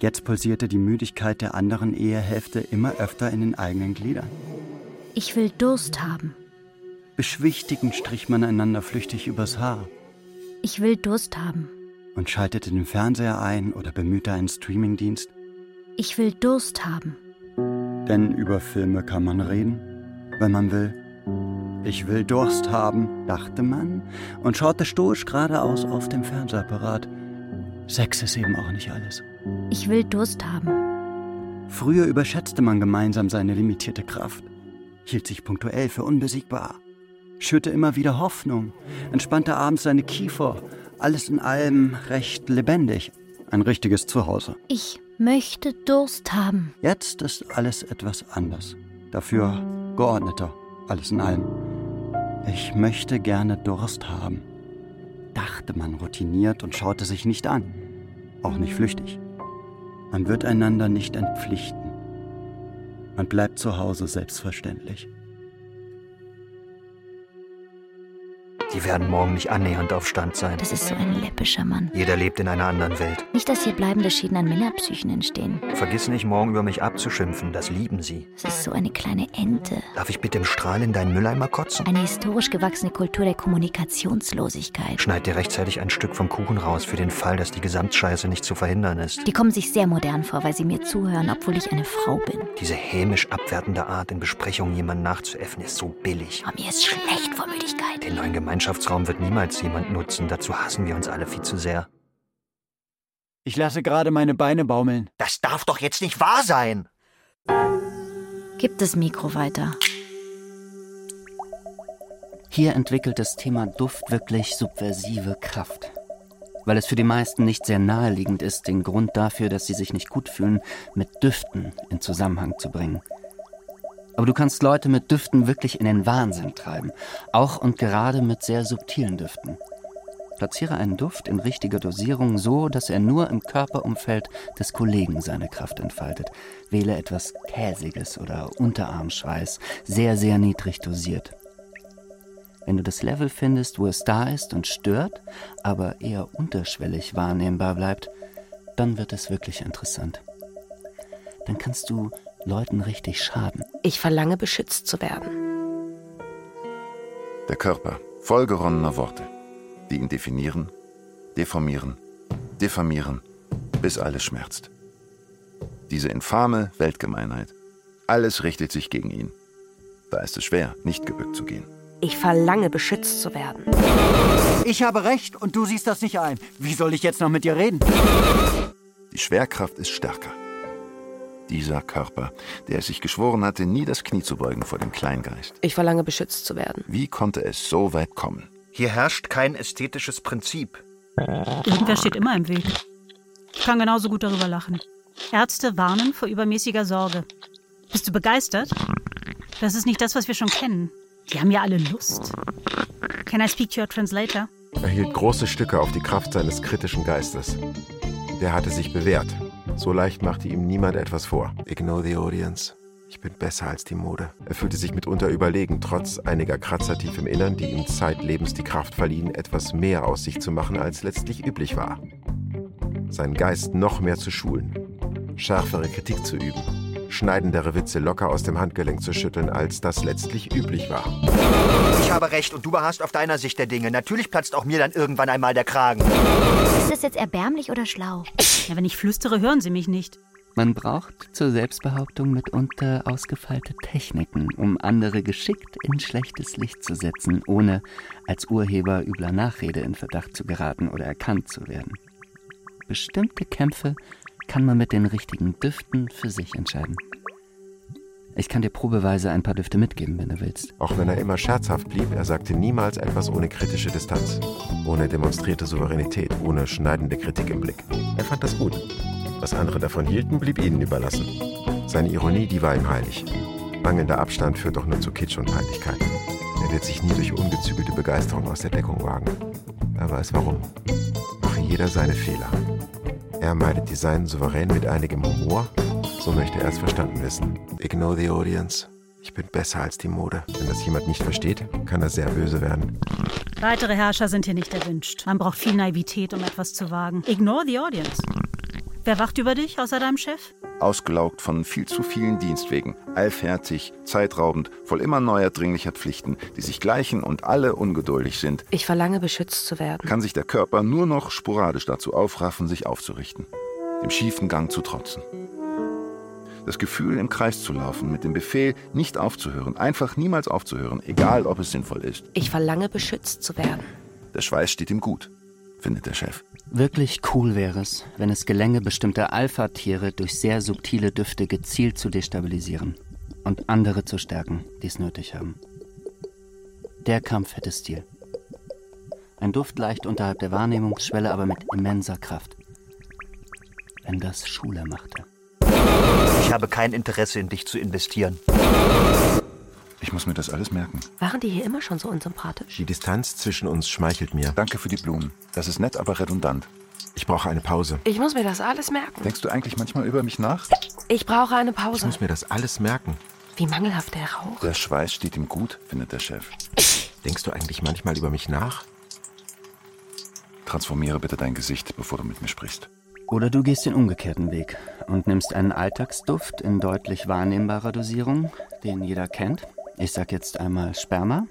Jetzt 0.00 0.24
pulsierte 0.24 0.68
die 0.68 0.78
Müdigkeit 0.78 1.42
der 1.42 1.54
anderen 1.54 1.92
Ehehälfte 1.92 2.60
immer 2.60 2.94
öfter 2.94 3.30
in 3.30 3.40
den 3.40 3.54
eigenen 3.56 3.92
Gliedern. 3.92 4.30
Ich 5.12 5.36
will 5.36 5.50
Durst 5.50 6.02
haben. 6.02 6.34
Beschwichtigend 7.14 7.94
strich 7.94 8.30
man 8.30 8.42
einander 8.42 8.80
flüchtig 8.80 9.26
übers 9.26 9.58
Haar 9.58 9.86
Ich 10.62 10.80
will 10.80 10.96
Durst 10.96 11.36
haben. 11.36 11.68
und 12.16 12.30
schaltete 12.30 12.70
den 12.70 12.86
Fernseher 12.86 13.38
ein 13.42 13.74
oder 13.74 13.92
bemühte 13.92 14.32
einen 14.32 14.48
Streamingdienst. 14.48 15.28
Ich 15.98 16.16
will 16.16 16.32
Durst 16.32 16.86
haben. 16.86 17.18
Denn 18.08 18.34
über 18.34 18.60
Filme 18.60 19.02
kann 19.02 19.24
man 19.24 19.40
reden, 19.40 19.80
wenn 20.38 20.52
man 20.52 20.70
will. 20.70 20.94
Ich 21.84 22.06
will 22.06 22.24
Durst 22.24 22.70
haben, 22.70 23.26
dachte 23.26 23.62
man 23.62 24.02
und 24.42 24.56
schaute 24.56 24.84
stoisch 24.84 25.24
geradeaus 25.24 25.84
auf 25.84 26.08
dem 26.08 26.24
Fernsehapparat. 26.24 27.08
Sex 27.86 28.22
ist 28.22 28.36
eben 28.36 28.56
auch 28.56 28.72
nicht 28.72 28.90
alles. 28.90 29.22
Ich 29.70 29.88
will 29.88 30.04
Durst 30.04 30.44
haben. 30.44 30.68
Früher 31.68 32.06
überschätzte 32.06 32.62
man 32.62 32.80
gemeinsam 32.80 33.28
seine 33.28 33.54
limitierte 33.54 34.02
Kraft, 34.02 34.44
hielt 35.04 35.26
sich 35.26 35.44
punktuell 35.44 35.88
für 35.88 36.04
unbesiegbar, 36.04 36.76
schürte 37.38 37.70
immer 37.70 37.96
wieder 37.96 38.18
Hoffnung, 38.18 38.72
entspannte 39.12 39.56
abends 39.56 39.82
seine 39.82 40.02
Kiefer, 40.02 40.62
alles 40.98 41.28
in 41.28 41.40
allem 41.40 41.96
recht 42.08 42.48
lebendig, 42.48 43.12
ein 43.50 43.62
richtiges 43.62 44.06
Zuhause. 44.06 44.56
Ich 44.68 45.00
möchte 45.18 45.72
Durst 45.72 46.32
haben. 46.32 46.74
Jetzt 46.82 47.22
ist 47.22 47.44
alles 47.50 47.82
etwas 47.82 48.24
anders, 48.30 48.76
dafür 49.10 49.62
geordneter, 49.96 50.52
alles 50.88 51.10
in 51.10 51.20
allem. 51.20 51.44
Ich 52.46 52.74
möchte 52.74 53.20
gerne 53.20 53.56
Durst 53.56 54.08
haben, 54.08 54.42
dachte 55.34 55.76
man 55.76 55.94
routiniert 55.94 56.62
und 56.62 56.74
schaute 56.76 57.04
sich 57.04 57.24
nicht 57.24 57.46
an, 57.46 57.74
auch 58.42 58.56
nicht 58.56 58.74
flüchtig. 58.74 59.18
Man 60.10 60.28
wird 60.28 60.44
einander 60.44 60.88
nicht 60.88 61.16
entpflichten. 61.16 61.80
Man 63.16 63.26
bleibt 63.26 63.58
zu 63.58 63.78
Hause 63.78 64.06
selbstverständlich. 64.06 65.08
Die 68.74 68.84
werden 68.84 69.08
morgen 69.08 69.34
nicht 69.34 69.50
annähernd 69.50 69.92
auf 69.92 70.08
Stand 70.08 70.34
sein. 70.34 70.58
Das 70.58 70.72
ist 70.72 70.88
so 70.88 70.96
ein 70.96 71.20
läppischer 71.20 71.64
Mann. 71.64 71.92
Jeder 71.94 72.16
lebt 72.16 72.40
in 72.40 72.48
einer 72.48 72.66
anderen 72.66 72.98
Welt. 72.98 73.24
Nicht, 73.32 73.48
dass 73.48 73.62
hier 73.62 73.72
bleibende 73.72 74.10
Schäden 74.10 74.36
an 74.36 74.46
Männerpsychen 74.46 75.10
entstehen. 75.10 75.60
Vergiss 75.74 76.08
nicht, 76.08 76.24
morgen 76.24 76.50
über 76.50 76.64
mich 76.64 76.82
abzuschimpfen. 76.82 77.52
Das 77.52 77.70
lieben 77.70 78.02
sie. 78.02 78.26
Es 78.36 78.42
ist 78.42 78.64
so 78.64 78.72
eine 78.72 78.90
kleine 78.90 79.28
Ente. 79.32 79.80
Darf 79.94 80.10
ich 80.10 80.18
bitte 80.18 80.38
im 80.38 80.44
Strahl 80.44 80.82
in 80.82 80.92
deinen 80.92 81.14
Mülleimer 81.14 81.46
kotzen? 81.46 81.86
Eine 81.86 82.00
historisch 82.00 82.50
gewachsene 82.50 82.90
Kultur 82.90 83.24
der 83.24 83.34
Kommunikationslosigkeit. 83.34 85.00
Schneid 85.00 85.26
dir 85.26 85.36
rechtzeitig 85.36 85.80
ein 85.80 85.90
Stück 85.90 86.16
vom 86.16 86.28
Kuchen 86.28 86.58
raus, 86.58 86.84
für 86.84 86.96
den 86.96 87.10
Fall, 87.10 87.36
dass 87.36 87.52
die 87.52 87.60
Gesamtscheiße 87.60 88.26
nicht 88.26 88.44
zu 88.44 88.56
verhindern 88.56 88.98
ist. 88.98 89.24
Die 89.24 89.32
kommen 89.32 89.52
sich 89.52 89.72
sehr 89.72 89.86
modern 89.86 90.24
vor, 90.24 90.42
weil 90.42 90.56
sie 90.56 90.64
mir 90.64 90.82
zuhören, 90.82 91.30
obwohl 91.30 91.56
ich 91.56 91.70
eine 91.70 91.84
Frau 91.84 92.16
bin. 92.16 92.40
Diese 92.60 92.74
hämisch 92.74 93.30
abwertende 93.30 93.86
Art, 93.86 94.10
in 94.10 94.18
Besprechungen 94.18 94.74
jemanden 94.74 95.04
nachzuäffen, 95.04 95.62
ist 95.62 95.76
so 95.76 95.94
billig. 96.02 96.42
Aber 96.44 96.60
mir 96.60 96.68
ist 96.68 96.84
schlecht 96.84 97.32
vor 97.36 97.46
Müdigkeit. 97.46 98.02
Den 98.02 98.16
neuen 98.16 98.32
Gemeinschaftsraum 98.64 99.06
wird 99.06 99.20
niemals 99.20 99.60
jemand 99.60 99.92
nutzen. 99.92 100.26
Dazu 100.26 100.58
hassen 100.58 100.86
wir 100.86 100.96
uns 100.96 101.06
alle 101.06 101.26
viel 101.26 101.42
zu 101.42 101.58
sehr. 101.58 101.86
Ich 103.44 103.58
lasse 103.58 103.82
gerade 103.82 104.10
meine 104.10 104.34
Beine 104.34 104.64
baumeln. 104.64 105.10
Das 105.18 105.42
darf 105.42 105.66
doch 105.66 105.80
jetzt 105.80 106.00
nicht 106.00 106.18
wahr 106.18 106.42
sein! 106.44 106.88
Gib 108.56 108.78
das 108.78 108.96
Mikro 108.96 109.34
weiter. 109.34 109.74
Hier 112.48 112.74
entwickelt 112.74 113.18
das 113.18 113.36
Thema 113.36 113.66
Duft 113.66 114.10
wirklich 114.10 114.56
subversive 114.56 115.36
Kraft. 115.42 115.92
Weil 116.64 116.78
es 116.78 116.86
für 116.86 116.96
die 116.96 117.04
meisten 117.04 117.44
nicht 117.44 117.66
sehr 117.66 117.78
naheliegend 117.78 118.40
ist, 118.40 118.66
den 118.66 118.82
Grund 118.82 119.10
dafür, 119.12 119.50
dass 119.50 119.66
sie 119.66 119.74
sich 119.74 119.92
nicht 119.92 120.08
gut 120.08 120.30
fühlen, 120.30 120.60
mit 120.94 121.22
Düften 121.22 121.74
in 121.90 122.00
Zusammenhang 122.00 122.54
zu 122.58 122.70
bringen. 122.70 123.02
Aber 124.16 124.26
du 124.26 124.32
kannst 124.32 124.62
Leute 124.62 124.88
mit 124.88 125.10
Düften 125.10 125.46
wirklich 125.46 125.80
in 125.80 125.86
den 125.86 126.06
Wahnsinn 126.06 126.54
treiben. 126.54 126.92
Auch 127.32 127.58
und 127.58 127.78
gerade 127.78 128.22
mit 128.22 128.42
sehr 128.42 128.64
subtilen 128.64 129.16
Düften. 129.16 129.58
Platziere 130.38 130.76
einen 130.76 130.96
Duft 130.96 131.28
in 131.28 131.40
richtiger 131.40 131.78
Dosierung 131.78 132.38
so, 132.38 132.68
dass 132.68 132.90
er 132.90 132.98
nur 132.98 133.30
im 133.30 133.40
Körperumfeld 133.40 134.28
des 134.58 134.72
Kollegen 134.72 135.20
seine 135.20 135.48
Kraft 135.48 135.80
entfaltet. 135.80 136.30
Wähle 136.70 136.96
etwas 136.96 137.34
Käsiges 137.46 138.18
oder 138.18 138.50
Unterarmschweiß, 138.58 139.60
sehr, 139.84 140.16
sehr 140.16 140.38
niedrig 140.38 140.80
dosiert. 140.80 141.32
Wenn 142.66 142.76
du 142.76 142.82
das 142.82 143.02
Level 143.02 143.28
findest, 143.28 143.78
wo 143.78 143.86
es 143.86 144.04
da 144.04 144.24
ist 144.24 144.54
und 144.54 144.66
stört, 144.66 145.20
aber 145.62 146.00
eher 146.00 146.28
unterschwellig 146.34 147.14
wahrnehmbar 147.14 147.74
bleibt, 147.74 148.10
dann 148.76 148.98
wird 148.98 149.12
es 149.12 149.30
wirklich 149.30 149.60
interessant. 149.60 150.22
Dann 151.46 151.58
kannst 151.58 151.90
du 151.90 152.10
Leuten 152.46 152.82
richtig 152.82 153.22
schaden. 153.22 153.62
Ich 153.82 153.98
verlange, 153.98 154.36
beschützt 154.36 154.86
zu 154.86 155.00
werden. 155.00 155.28
Der 157.48 157.56
Körper, 157.56 157.98
vollgeronnener 158.22 158.96
Worte, 158.96 159.22
die 159.90 159.96
ihn 159.96 160.08
definieren, 160.08 160.70
deformieren, 161.36 161.96
diffamieren, 162.60 163.22
bis 163.80 163.98
alles 163.98 164.22
schmerzt. 164.22 164.70
Diese 165.90 166.08
infame 166.08 166.70
Weltgemeinheit. 166.78 167.48
Alles 168.06 168.44
richtet 168.44 168.72
sich 168.72 168.90
gegen 168.90 169.10
ihn. 169.10 169.32
Da 170.10 170.20
ist 170.20 170.36
es 170.36 170.44
schwer, 170.44 170.74
nicht 170.84 171.06
gebückt 171.06 171.36
zu 171.36 171.44
gehen. 171.44 171.64
Ich 172.00 172.18
verlange, 172.18 172.68
beschützt 172.68 173.22
zu 173.22 173.34
werden. 173.34 173.64
Ich 174.66 174.82
habe 174.82 175.04
recht 175.04 175.36
und 175.36 175.56
du 175.56 175.64
siehst 175.64 175.86
das 175.86 176.02
nicht 176.02 176.18
ein. 176.20 176.38
Wie 176.58 176.74
soll 176.74 176.92
ich 176.92 177.02
jetzt 177.02 177.20
noch 177.20 177.30
mit 177.30 177.44
dir 177.44 177.56
reden? 177.56 177.80
Die 179.12 179.18
Schwerkraft 179.18 179.78
ist 179.78 179.90
stärker. 179.90 180.30
Dieser 181.50 181.82
Körper, 181.82 182.32
der 182.68 182.78
es 182.78 182.86
sich 182.86 183.00
geschworen 183.00 183.44
hatte, 183.44 183.66
nie 183.66 183.84
das 183.84 184.04
Knie 184.04 184.22
zu 184.22 184.36
beugen 184.36 184.62
vor 184.62 184.78
dem 184.78 184.92
Kleingeist. 184.92 185.54
Ich 185.60 185.74
verlange, 185.74 186.04
beschützt 186.04 186.46
zu 186.46 186.56
werden. 186.56 186.84
Wie 186.86 187.06
konnte 187.06 187.44
es 187.44 187.68
so 187.68 187.92
weit 187.92 188.14
kommen? 188.14 188.48
Hier 188.70 188.88
herrscht 188.88 189.28
kein 189.30 189.54
ästhetisches 189.54 190.20
Prinzip. 190.20 190.82
Irgendwer 191.16 191.96
steht 191.96 192.16
immer 192.16 192.34
im 192.34 192.48
Weg. 192.48 192.64
Ich 193.54 193.62
kann 193.62 193.78
genauso 193.78 194.08
gut 194.08 194.22
darüber 194.22 194.48
lachen. 194.48 194.80
Ärzte 195.30 195.76
warnen 195.76 196.12
vor 196.12 196.28
übermäßiger 196.28 196.84
Sorge. 196.84 197.24
Bist 197.92 198.08
du 198.08 198.12
begeistert? 198.12 198.70
Das 199.60 199.74
ist 199.74 199.86
nicht 199.86 200.00
das, 200.00 200.14
was 200.14 200.26
wir 200.26 200.34
schon 200.34 200.48
kennen. 200.48 200.90
Die 201.32 201.40
haben 201.40 201.50
ja 201.50 201.62
alle 201.62 201.78
Lust. 201.78 202.32
Can 203.24 203.40
I 203.40 203.48
speak 203.48 203.70
to 203.70 203.80
your 203.82 203.88
translator? 203.88 204.48
Er 204.82 204.88
hielt 204.88 205.14
große 205.14 205.46
Stücke 205.46 205.80
auf 205.80 205.92
die 205.92 206.00
Kraft 206.00 206.32
seines 206.32 206.60
kritischen 206.60 207.04
Geistes. 207.04 207.56
Der 208.40 208.52
hatte 208.52 208.70
sich 208.70 208.92
bewährt. 208.92 209.28
So 209.76 209.92
leicht 209.92 210.22
machte 210.22 210.48
ihm 210.48 210.66
niemand 210.66 210.96
etwas 210.96 211.26
vor. 211.26 211.52
Ignore 211.66 212.02
the 212.04 212.16
audience. 212.16 212.74
Ich 213.08 213.20
bin 213.20 213.32
besser 213.38 213.66
als 213.66 213.84
die 213.84 213.94
Mode. 213.94 214.30
Er 214.46 214.54
fühlte 214.54 214.76
sich 214.76 214.94
mitunter 214.94 215.28
überlegen, 215.28 215.80
trotz 215.80 216.18
einiger 216.18 216.58
Kratzer 216.58 216.96
tief 216.96 217.18
im 217.18 217.26
Innern, 217.26 217.56
die 217.56 217.70
ihm 217.70 217.86
zeitlebens 217.86 218.54
die 218.54 218.62
Kraft 218.62 218.94
verliehen, 218.94 219.34
etwas 219.34 219.72
mehr 219.72 220.06
aus 220.06 220.24
sich 220.24 220.40
zu 220.40 220.50
machen, 220.50 220.78
als 220.78 221.02
letztlich 221.02 221.44
üblich 221.46 221.76
war. 221.76 222.00
Seinen 223.10 223.34
Geist 223.34 223.74
noch 223.74 224.00
mehr 224.00 224.16
zu 224.16 224.30
schulen, 224.30 224.74
schärfere 225.36 225.88
Kritik 225.88 226.24
zu 226.24 226.36
üben, 226.36 227.06
schneidendere 227.08 227.74
Witze 227.74 227.98
locker 227.98 228.30
aus 228.30 228.42
dem 228.42 228.58
Handgelenk 228.58 229.02
zu 229.02 229.12
schütteln, 229.12 229.50
als 229.50 229.80
das 229.80 230.02
letztlich 230.02 230.54
üblich 230.54 230.88
war. 230.90 231.04
Ich 232.00 232.10
habe 232.10 232.32
recht 232.32 232.54
und 232.54 232.64
du 232.64 232.70
beharrst 232.70 233.02
auf 233.02 233.12
deiner 233.12 233.38
Sicht 233.38 233.58
der 233.58 233.66
Dinge. 233.66 233.90
Natürlich 233.90 234.30
platzt 234.30 234.54
auch 234.54 234.64
mir 234.64 234.78
dann 234.78 234.92
irgendwann 234.92 235.28
einmal 235.28 235.54
der 235.54 235.64
Kragen. 235.64 236.02
Ist 236.84 236.92
das 236.92 237.02
jetzt 237.02 237.16
erbärmlich 237.16 237.70
oder 237.70 237.86
schlau? 237.86 238.24
Ja, 238.68 238.76
wenn 238.76 238.84
ich 238.84 238.98
flüstere, 238.98 239.40
hören 239.40 239.62
Sie 239.62 239.70
mich 239.70 239.88
nicht. 239.88 240.18
Man 240.54 240.74
braucht 240.74 241.34
zur 241.34 241.50
Selbstbehauptung 241.50 242.30
mitunter 242.30 243.04
ausgefeilte 243.06 243.74
Techniken, 243.82 244.48
um 244.58 244.76
andere 244.78 245.22
geschickt 245.22 245.78
in 245.82 245.98
schlechtes 245.98 246.58
Licht 246.58 246.84
zu 246.84 246.94
setzen, 246.94 247.42
ohne 247.46 247.82
als 248.26 248.50
Urheber 248.50 249.00
übler 249.06 249.32
Nachrede 249.32 249.80
in 249.80 249.94
Verdacht 249.94 250.36
zu 250.36 250.44
geraten 250.44 250.88
oder 250.88 251.06
erkannt 251.06 251.48
zu 251.48 251.66
werden. 251.68 251.94
Bestimmte 252.86 253.46
Kämpfe 253.46 253.96
kann 254.46 254.66
man 254.66 254.76
mit 254.76 254.92
den 254.92 255.06
richtigen 255.06 255.58
Düften 255.60 256.10
für 256.10 256.28
sich 256.28 256.54
entscheiden. 256.54 256.96
Ich 258.36 258.48
kann 258.48 258.62
dir 258.62 258.70
probeweise 258.70 259.30
ein 259.30 259.44
paar 259.44 259.54
Düfte 259.54 259.78
mitgeben, 259.78 260.18
wenn 260.18 260.28
du 260.28 260.40
willst. 260.40 260.74
Auch 260.80 260.98
wenn 260.98 261.08
er 261.08 261.18
immer 261.18 261.38
scherzhaft 261.38 261.88
blieb, 261.88 262.12
er 262.12 262.24
sagte 262.24 262.54
niemals 262.54 262.96
etwas 262.96 263.30
ohne 263.30 263.48
kritische 263.48 263.90
Distanz, 263.90 264.40
ohne 264.86 265.06
demonstrierte 265.06 265.66
Souveränität, 265.66 266.34
ohne 266.42 266.66
schneidende 266.66 267.16
Kritik 267.16 267.50
im 267.50 267.60
Blick. 267.60 267.84
Er 268.16 268.24
fand 268.24 268.42
das 268.42 268.58
gut. 268.58 268.76
Was 269.38 269.54
andere 269.54 269.78
davon 269.78 270.06
hielten, 270.06 270.40
blieb 270.40 270.58
ihnen 270.58 270.80
überlassen. 270.80 271.26
Seine 271.86 272.08
Ironie, 272.08 272.48
die 272.48 272.60
war 272.60 272.74
ihm 272.74 272.88
heilig. 272.88 273.24
Mangelnder 273.84 274.18
Abstand 274.18 274.58
führt 274.58 274.76
doch 274.76 274.86
nur 274.86 275.00
zu 275.00 275.12
Kitsch 275.12 275.38
und 275.38 275.52
Peinlichkeit. 275.52 276.00
Er 276.64 276.72
wird 276.72 276.82
sich 276.82 277.04
nie 277.04 277.14
durch 277.14 277.32
ungezügelte 277.32 277.92
Begeisterung 277.92 278.48
aus 278.48 278.60
der 278.60 278.70
Deckung 278.70 279.00
wagen. 279.00 279.30
Er 279.96 280.10
weiß 280.10 280.32
warum. 280.34 280.56
Mache 281.40 281.60
jeder 281.60 281.86
seine 281.86 282.14
Fehler. 282.14 282.48
Er 283.40 283.54
meidet 283.54 283.90
die 283.90 283.94
Seinen 283.94 284.26
souverän 284.26 284.68
mit 284.68 284.86
einigem 284.86 285.22
Humor, 285.22 285.68
So 286.24 286.32
möchte 286.32 286.58
er 286.58 286.68
es 286.68 286.78
verstanden 286.78 287.22
wissen. 287.22 287.58
Ignore 287.80 288.16
the 288.16 288.30
audience. 288.30 288.88
Ich 289.20 289.34
bin 289.34 289.46
besser 289.46 289.82
als 289.82 289.98
die 289.98 290.08
Mode. 290.08 290.42
Wenn 290.58 290.68
das 290.68 290.82
jemand 290.86 291.06
nicht 291.06 291.22
versteht, 291.22 291.66
kann 291.84 292.00
das 292.00 292.14
sehr 292.14 292.30
böse 292.30 292.62
werden. 292.62 292.98
Weitere 293.60 293.94
Herrscher 293.94 294.28
sind 294.28 294.46
hier 294.46 294.54
nicht 294.54 294.72
erwünscht. 294.72 295.26
Man 295.26 295.36
braucht 295.36 295.58
viel 295.58 295.74
Naivität, 295.74 296.32
um 296.32 296.42
etwas 296.42 296.72
zu 296.72 296.90
wagen. 296.90 297.24
Ignore 297.26 297.64
the 297.66 297.78
audience. 297.78 298.22
Wer 299.04 299.18
wacht 299.18 299.36
über 299.36 299.54
dich 299.54 299.78
außer 299.78 300.00
deinem 300.00 300.16
Chef? 300.16 300.54
Ausgelaugt 300.80 301.42
von 301.42 301.62
viel 301.62 301.84
zu 301.84 302.02
vielen 302.02 302.38
Dienstwegen, 302.38 302.96
allfertig, 303.14 303.92
zeitraubend, 304.04 304.70
voll 304.86 305.02
immer 305.02 305.20
neuer 305.20 305.50
dringlicher 305.50 305.92
Pflichten, 305.92 306.38
die 306.56 306.62
sich 306.62 306.80
gleichen 306.80 307.22
und 307.22 307.44
alle 307.44 307.76
ungeduldig 307.76 308.38
sind. 308.38 308.64
Ich 308.70 308.86
verlange, 308.86 309.20
beschützt 309.20 309.66
zu 309.66 309.78
werden. 309.78 310.08
Kann 310.08 310.22
sich 310.22 310.32
der 310.32 310.44
Körper 310.44 310.82
nur 310.82 311.04
noch 311.04 311.30
sporadisch 311.30 311.84
dazu 311.84 312.14
aufraffen, 312.14 312.66
sich 312.66 312.86
aufzurichten, 312.86 313.44
dem 314.02 314.08
schiefen 314.08 314.48
Gang 314.48 314.72
zu 314.72 314.80
trotzen. 314.80 315.22
Das 316.66 316.78
Gefühl, 316.78 317.18
im 317.18 317.28
Kreis 317.28 317.62
zu 317.62 317.72
laufen, 317.72 318.10
mit 318.10 318.24
dem 318.24 318.32
Befehl, 318.32 318.74
nicht 318.94 319.18
aufzuhören, 319.18 319.76
einfach 319.76 320.16
niemals 320.16 320.48
aufzuhören, 320.48 321.02
egal 321.04 321.46
ob 321.46 321.58
es 321.58 321.70
sinnvoll 321.70 322.02
ist. 322.04 322.24
Ich 322.32 322.50
verlange, 322.50 322.88
beschützt 322.88 323.42
zu 323.42 323.56
werden. 323.56 323.80
Der 324.34 324.40
Schweiß 324.40 324.70
steht 324.70 324.90
ihm 324.90 325.00
gut, 325.00 325.30
findet 325.78 326.06
der 326.06 326.14
Chef. 326.14 326.42
Wirklich 326.70 327.20
cool 327.34 327.54
wäre 327.54 327.80
es, 327.80 328.04
wenn 328.16 328.30
es 328.30 328.46
gelänge, 328.46 328.80
bestimmte 328.80 329.32
Alpha-Tiere 329.32 330.12
durch 330.12 330.38
sehr 330.38 330.62
subtile 330.62 331.12
Düfte 331.12 331.46
gezielt 331.46 331.98
zu 331.98 332.08
destabilisieren 332.08 332.94
und 333.44 333.68
andere 333.68 334.04
zu 334.04 334.16
stärken, 334.16 334.64
die 334.82 334.86
es 334.86 334.98
nötig 334.98 335.34
haben. 335.34 335.56
Der 337.06 337.20
Kampf 337.20 337.56
hätte 337.56 337.70
Stil. 337.70 338.04
Ein 339.36 339.52
Duft 339.52 339.78
leicht 339.78 340.06
unterhalb 340.06 340.38
der 340.38 340.50
Wahrnehmungsschwelle, 340.50 341.30
aber 341.30 341.44
mit 341.44 341.58
immenser 341.70 342.16
Kraft. 342.16 342.56
Wenn 344.04 344.18
das 344.18 344.48
Schule 344.48 344.84
machte. 344.86 345.24
Ich 346.44 346.52
habe 346.52 346.68
kein 346.68 346.92
Interesse 346.92 347.40
in 347.40 347.48
dich 347.48 347.66
zu 347.66 347.78
investieren. 347.78 348.38
Ich 350.00 350.12
muss 350.12 350.26
mir 350.26 350.34
das 350.34 350.50
alles 350.50 350.70
merken. 350.70 351.00
Waren 351.18 351.40
die 351.40 351.48
hier 351.48 351.64
immer 351.64 351.80
schon 351.80 351.98
so 351.98 352.08
unsympathisch? 352.08 352.76
Die 352.76 352.84
Distanz 352.84 353.36
zwischen 353.36 353.66
uns 353.66 353.88
schmeichelt 353.88 354.34
mir. 354.34 354.52
Danke 354.52 354.78
für 354.78 354.88
die 354.88 354.96
Blumen. 354.96 355.32
Das 355.54 355.66
ist 355.68 355.78
nett, 355.80 355.96
aber 355.96 356.18
redundant. 356.20 356.66
Ich 357.14 357.26
brauche 357.26 357.48
eine 357.48 357.60
Pause. 357.60 357.98
Ich 358.04 358.18
muss 358.18 358.34
mir 358.34 358.44
das 358.44 358.60
alles 358.60 358.90
merken. 358.90 359.22
Denkst 359.22 359.40
du 359.40 359.48
eigentlich 359.48 359.76
manchmal 359.78 360.04
über 360.06 360.22
mich 360.22 360.38
nach? 360.38 360.68
Ich 361.08 361.24
brauche 361.26 361.54
eine 361.56 361.70
Ich 361.70 361.76
Pause. 361.76 362.06
muss 362.06 362.20
mir 362.20 362.28
das 362.28 362.50
alles 362.50 362.80
merken. 362.80 363.16
Wie 363.56 363.66
mangelhaft 363.66 364.14
der 364.14 364.30
Rauch. 364.34 364.60
Der 364.60 364.74
Schweiß 364.74 365.12
steht 365.14 365.36
ihm 365.36 365.48
gut, 365.48 365.78
findet 365.88 366.12
der 366.12 366.18
Chef. 366.18 366.50
Denkst 367.24 367.44
du 367.44 367.52
eigentlich 367.52 367.82
manchmal 367.82 368.18
über 368.18 368.30
mich 368.30 368.48
nach? 368.48 368.84
Transformiere 370.66 371.20
bitte 371.20 371.36
dein 371.36 371.54
Gesicht, 371.54 371.96
bevor 371.96 372.18
du 372.18 372.24
mit 372.24 372.42
mir 372.42 372.48
sprichst. 372.48 372.88
Oder 373.26 373.50
du 373.50 373.62
gehst 373.62 373.86
den 373.86 373.94
umgekehrten 373.94 374.50
Weg 374.50 374.76
und 375.06 375.26
nimmst 375.26 375.54
einen 375.54 375.72
Alltagsduft 375.72 376.60
in 376.60 376.80
deutlich 376.80 377.26
wahrnehmbarer 377.26 377.92
Dosierung, 377.92 378.52
den 378.82 379.02
jeder 379.02 379.28
kennt. 379.28 379.66
Ich 379.96 380.12
sag 380.12 380.32
jetzt 380.32 380.60
einmal 380.60 380.94
Sperma. 380.94 381.46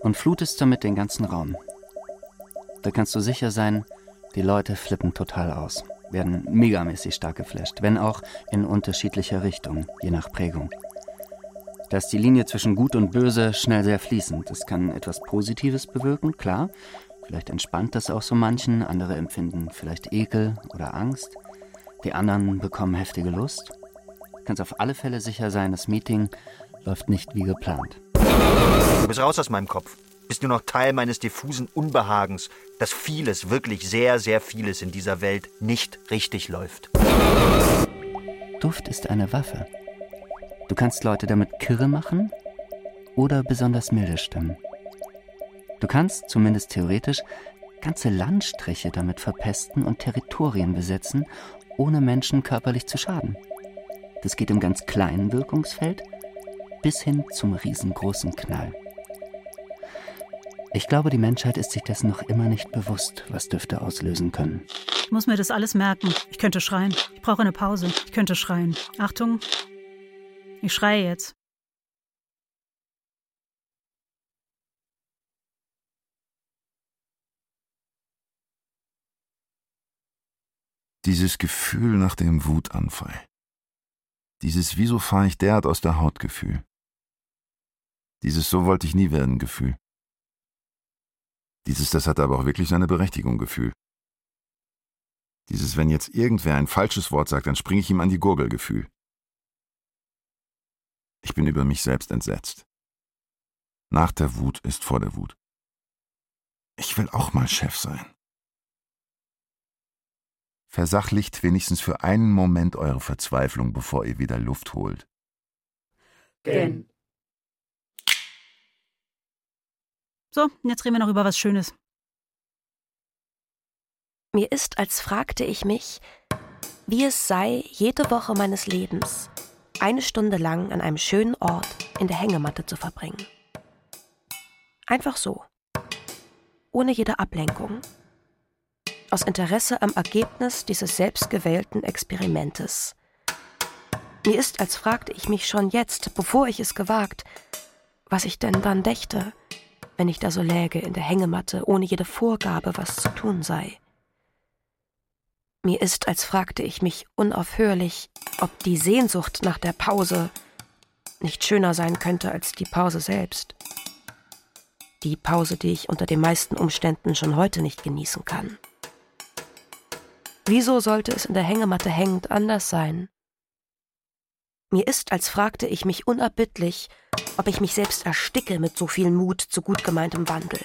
Und 0.00 0.16
flutest 0.16 0.60
damit 0.60 0.82
den 0.82 0.94
ganzen 0.94 1.26
Raum. 1.26 1.56
Da 2.82 2.90
kannst 2.90 3.14
du 3.14 3.20
sicher 3.20 3.50
sein, 3.50 3.84
die 4.34 4.42
Leute 4.42 4.76
flippen 4.76 5.12
total 5.12 5.52
aus, 5.52 5.84
werden 6.10 6.46
megamäßig 6.48 7.14
stark 7.14 7.36
geflasht, 7.36 7.82
wenn 7.82 7.98
auch 7.98 8.22
in 8.50 8.64
unterschiedlicher 8.64 9.42
Richtung, 9.42 9.86
je 10.00 10.10
nach 10.10 10.32
Prägung. 10.32 10.70
Da 11.90 11.96
ist 11.96 12.08
die 12.08 12.18
Linie 12.18 12.46
zwischen 12.46 12.76
Gut 12.76 12.94
und 12.94 13.10
Böse 13.10 13.52
schnell 13.52 13.82
sehr 13.82 13.98
fließend. 13.98 14.48
Das 14.48 14.64
kann 14.64 14.90
etwas 14.90 15.20
Positives 15.20 15.88
bewirken, 15.88 16.36
klar. 16.36 16.70
Vielleicht 17.30 17.50
entspannt 17.50 17.94
das 17.94 18.10
auch 18.10 18.22
so 18.22 18.34
manchen, 18.34 18.82
andere 18.82 19.14
empfinden 19.14 19.68
vielleicht 19.70 20.12
Ekel 20.12 20.56
oder 20.74 20.94
Angst. 20.94 21.36
Die 22.02 22.12
anderen 22.12 22.58
bekommen 22.58 22.96
heftige 22.96 23.30
Lust. 23.30 23.70
Kannst 24.44 24.60
auf 24.60 24.80
alle 24.80 24.94
Fälle 24.94 25.20
sicher 25.20 25.52
sein, 25.52 25.70
das 25.70 25.86
Meeting 25.86 26.28
läuft 26.84 27.08
nicht 27.08 27.32
wie 27.36 27.44
geplant. 27.44 28.00
Du 28.14 29.06
bist 29.06 29.20
raus 29.20 29.38
aus 29.38 29.48
meinem 29.48 29.68
Kopf. 29.68 29.96
Bist 30.26 30.42
nur 30.42 30.48
noch 30.48 30.62
Teil 30.62 30.92
meines 30.92 31.20
diffusen 31.20 31.68
Unbehagens, 31.72 32.50
dass 32.80 32.92
vieles, 32.92 33.48
wirklich 33.48 33.88
sehr, 33.88 34.18
sehr 34.18 34.40
vieles 34.40 34.82
in 34.82 34.90
dieser 34.90 35.20
Welt 35.20 35.48
nicht 35.60 36.00
richtig 36.10 36.48
läuft. 36.48 36.90
Duft 38.58 38.88
ist 38.88 39.08
eine 39.08 39.32
Waffe. 39.32 39.68
Du 40.68 40.74
kannst 40.74 41.04
Leute 41.04 41.28
damit 41.28 41.60
kirre 41.60 41.86
machen 41.86 42.32
oder 43.14 43.44
besonders 43.44 43.92
milde 43.92 44.18
stimmen. 44.18 44.56
Du 45.80 45.86
kannst, 45.86 46.28
zumindest 46.28 46.70
theoretisch, 46.70 47.22
ganze 47.80 48.10
Landstriche 48.10 48.90
damit 48.90 49.20
verpesten 49.20 49.82
und 49.82 49.98
Territorien 49.98 50.74
besetzen, 50.74 51.26
ohne 51.78 52.00
Menschen 52.00 52.42
körperlich 52.42 52.86
zu 52.86 52.98
schaden. 52.98 53.36
Das 54.22 54.36
geht 54.36 54.50
im 54.50 54.60
ganz 54.60 54.84
kleinen 54.84 55.32
Wirkungsfeld 55.32 56.02
bis 56.82 57.00
hin 57.00 57.24
zum 57.32 57.54
riesengroßen 57.54 58.36
Knall. 58.36 58.72
Ich 60.72 60.86
glaube, 60.86 61.10
die 61.10 61.18
Menschheit 61.18 61.58
ist 61.58 61.72
sich 61.72 61.82
dessen 61.82 62.10
noch 62.10 62.22
immer 62.22 62.44
nicht 62.44 62.70
bewusst, 62.70 63.24
was 63.28 63.48
Düfte 63.48 63.80
auslösen 63.80 64.30
können. 64.30 64.62
Ich 65.02 65.10
muss 65.10 65.26
mir 65.26 65.36
das 65.36 65.50
alles 65.50 65.74
merken. 65.74 66.14
Ich 66.30 66.38
könnte 66.38 66.60
schreien. 66.60 66.94
Ich 67.14 67.22
brauche 67.22 67.42
eine 67.42 67.52
Pause. 67.52 67.86
Ich 68.06 68.12
könnte 68.12 68.36
schreien. 68.36 68.76
Achtung. 68.98 69.40
Ich 70.62 70.72
schreie 70.72 71.02
jetzt. 71.02 71.34
Dieses 81.10 81.38
Gefühl 81.38 81.98
nach 81.98 82.14
dem 82.14 82.44
Wutanfall. 82.44 83.26
Dieses 84.42 84.76
Wieso 84.76 85.00
fahre 85.00 85.26
ich 85.26 85.36
derart 85.36 85.66
aus 85.66 85.80
der 85.80 85.98
Haut 85.98 86.20
Gefühl. 86.20 86.64
Dieses 88.22 88.48
So 88.48 88.64
wollte 88.64 88.86
ich 88.86 88.94
nie 88.94 89.10
werden 89.10 89.40
Gefühl. 89.40 89.76
Dieses 91.66 91.90
Das 91.90 92.06
hatte 92.06 92.22
aber 92.22 92.38
auch 92.38 92.44
wirklich 92.44 92.68
seine 92.68 92.86
Berechtigung 92.86 93.38
Gefühl. 93.38 93.72
Dieses 95.48 95.76
Wenn 95.76 95.90
jetzt 95.90 96.10
irgendwer 96.10 96.54
ein 96.54 96.68
falsches 96.68 97.10
Wort 97.10 97.28
sagt, 97.28 97.48
dann 97.48 97.56
springe 97.56 97.80
ich 97.80 97.90
ihm 97.90 98.00
an 98.00 98.08
die 98.08 98.20
Gurgel 98.20 98.48
Gefühl. 98.48 98.88
Ich 101.24 101.34
bin 101.34 101.48
über 101.48 101.64
mich 101.64 101.82
selbst 101.82 102.12
entsetzt. 102.12 102.66
Nach 103.92 104.12
der 104.12 104.36
Wut 104.36 104.60
ist 104.60 104.84
vor 104.84 105.00
der 105.00 105.16
Wut. 105.16 105.36
Ich 106.78 106.96
will 106.96 107.08
auch 107.10 107.32
mal 107.32 107.48
Chef 107.48 107.76
sein. 107.76 108.14
Versachlicht 110.70 111.42
wenigstens 111.42 111.80
für 111.80 112.04
einen 112.04 112.30
Moment 112.30 112.76
eure 112.76 113.00
Verzweiflung, 113.00 113.72
bevor 113.72 114.04
ihr 114.04 114.18
wieder 114.18 114.38
Luft 114.38 114.72
holt. 114.72 115.08
Gen. 116.44 116.88
So, 120.32 120.48
jetzt 120.62 120.84
reden 120.84 120.94
wir 120.94 121.00
noch 121.00 121.08
über 121.08 121.24
was 121.24 121.36
Schönes. 121.36 121.74
Mir 124.32 124.52
ist, 124.52 124.78
als 124.78 125.00
fragte 125.00 125.42
ich 125.42 125.64
mich, 125.64 126.00
wie 126.86 127.04
es 127.04 127.26
sei, 127.26 127.64
jede 127.66 128.08
Woche 128.12 128.34
meines 128.34 128.68
Lebens 128.68 129.28
eine 129.80 130.02
Stunde 130.02 130.36
lang 130.36 130.70
an 130.70 130.80
einem 130.80 130.98
schönen 130.98 131.34
Ort 131.40 131.66
in 131.98 132.06
der 132.06 132.16
Hängematte 132.16 132.64
zu 132.64 132.76
verbringen. 132.76 133.26
Einfach 134.86 135.16
so. 135.16 135.44
Ohne 136.70 136.92
jede 136.92 137.18
Ablenkung. 137.18 137.80
Aus 139.10 139.22
Interesse 139.22 139.82
am 139.82 139.92
Ergebnis 139.94 140.64
dieses 140.64 140.96
selbstgewählten 140.96 141.82
Experimentes. 141.82 142.94
Mir 144.24 144.38
ist, 144.38 144.60
als 144.60 144.76
fragte 144.76 145.12
ich 145.12 145.28
mich 145.28 145.48
schon 145.48 145.70
jetzt, 145.70 146.14
bevor 146.14 146.46
ich 146.46 146.60
es 146.60 146.76
gewagt, 146.76 147.24
was 148.08 148.24
ich 148.24 148.38
denn 148.38 148.62
dann 148.62 148.84
dächte, 148.84 149.32
wenn 149.96 150.08
ich 150.08 150.20
da 150.20 150.30
so 150.30 150.42
läge 150.42 150.78
in 150.78 150.92
der 150.92 151.02
Hängematte, 151.02 151.68
ohne 151.68 151.86
jede 151.86 152.04
Vorgabe, 152.04 152.72
was 152.76 152.96
zu 152.96 153.08
tun 153.08 153.42
sei. 153.42 153.78
Mir 155.64 155.82
ist, 155.82 156.06
als 156.06 156.24
fragte 156.24 156.62
ich 156.62 156.80
mich 156.80 157.06
unaufhörlich, 157.16 158.10
ob 158.40 158.56
die 158.60 158.76
Sehnsucht 158.76 159.40
nach 159.42 159.58
der 159.58 159.72
Pause 159.72 160.30
nicht 161.18 161.44
schöner 161.44 161.74
sein 161.74 161.98
könnte 161.98 162.30
als 162.30 162.52
die 162.52 162.64
Pause 162.64 163.00
selbst. 163.00 163.56
Die 165.02 165.16
Pause, 165.16 165.56
die 165.56 165.72
ich 165.72 165.88
unter 165.88 166.06
den 166.06 166.20
meisten 166.20 166.56
Umständen 166.56 167.16
schon 167.16 167.34
heute 167.34 167.60
nicht 167.60 167.82
genießen 167.82 168.24
kann. 168.24 168.56
Wieso 170.50 170.80
sollte 170.80 171.12
es 171.12 171.26
in 171.26 171.34
der 171.34 171.44
Hängematte 171.44 171.90
hängend 171.90 172.32
anders 172.32 172.68
sein? 172.68 173.08
Mir 174.72 174.84
ist, 174.84 175.12
als 175.12 175.28
fragte 175.28 175.68
ich 175.68 175.84
mich 175.84 176.08
unerbittlich, 176.08 176.88
ob 177.36 177.46
ich 177.46 177.60
mich 177.60 177.72
selbst 177.72 178.04
ersticke 178.04 178.58
mit 178.58 178.76
so 178.76 178.88
viel 178.88 179.12
Mut 179.12 179.40
zu 179.40 179.62
gut 179.62 179.84
gemeintem 179.84 180.28
Wandel. 180.28 180.58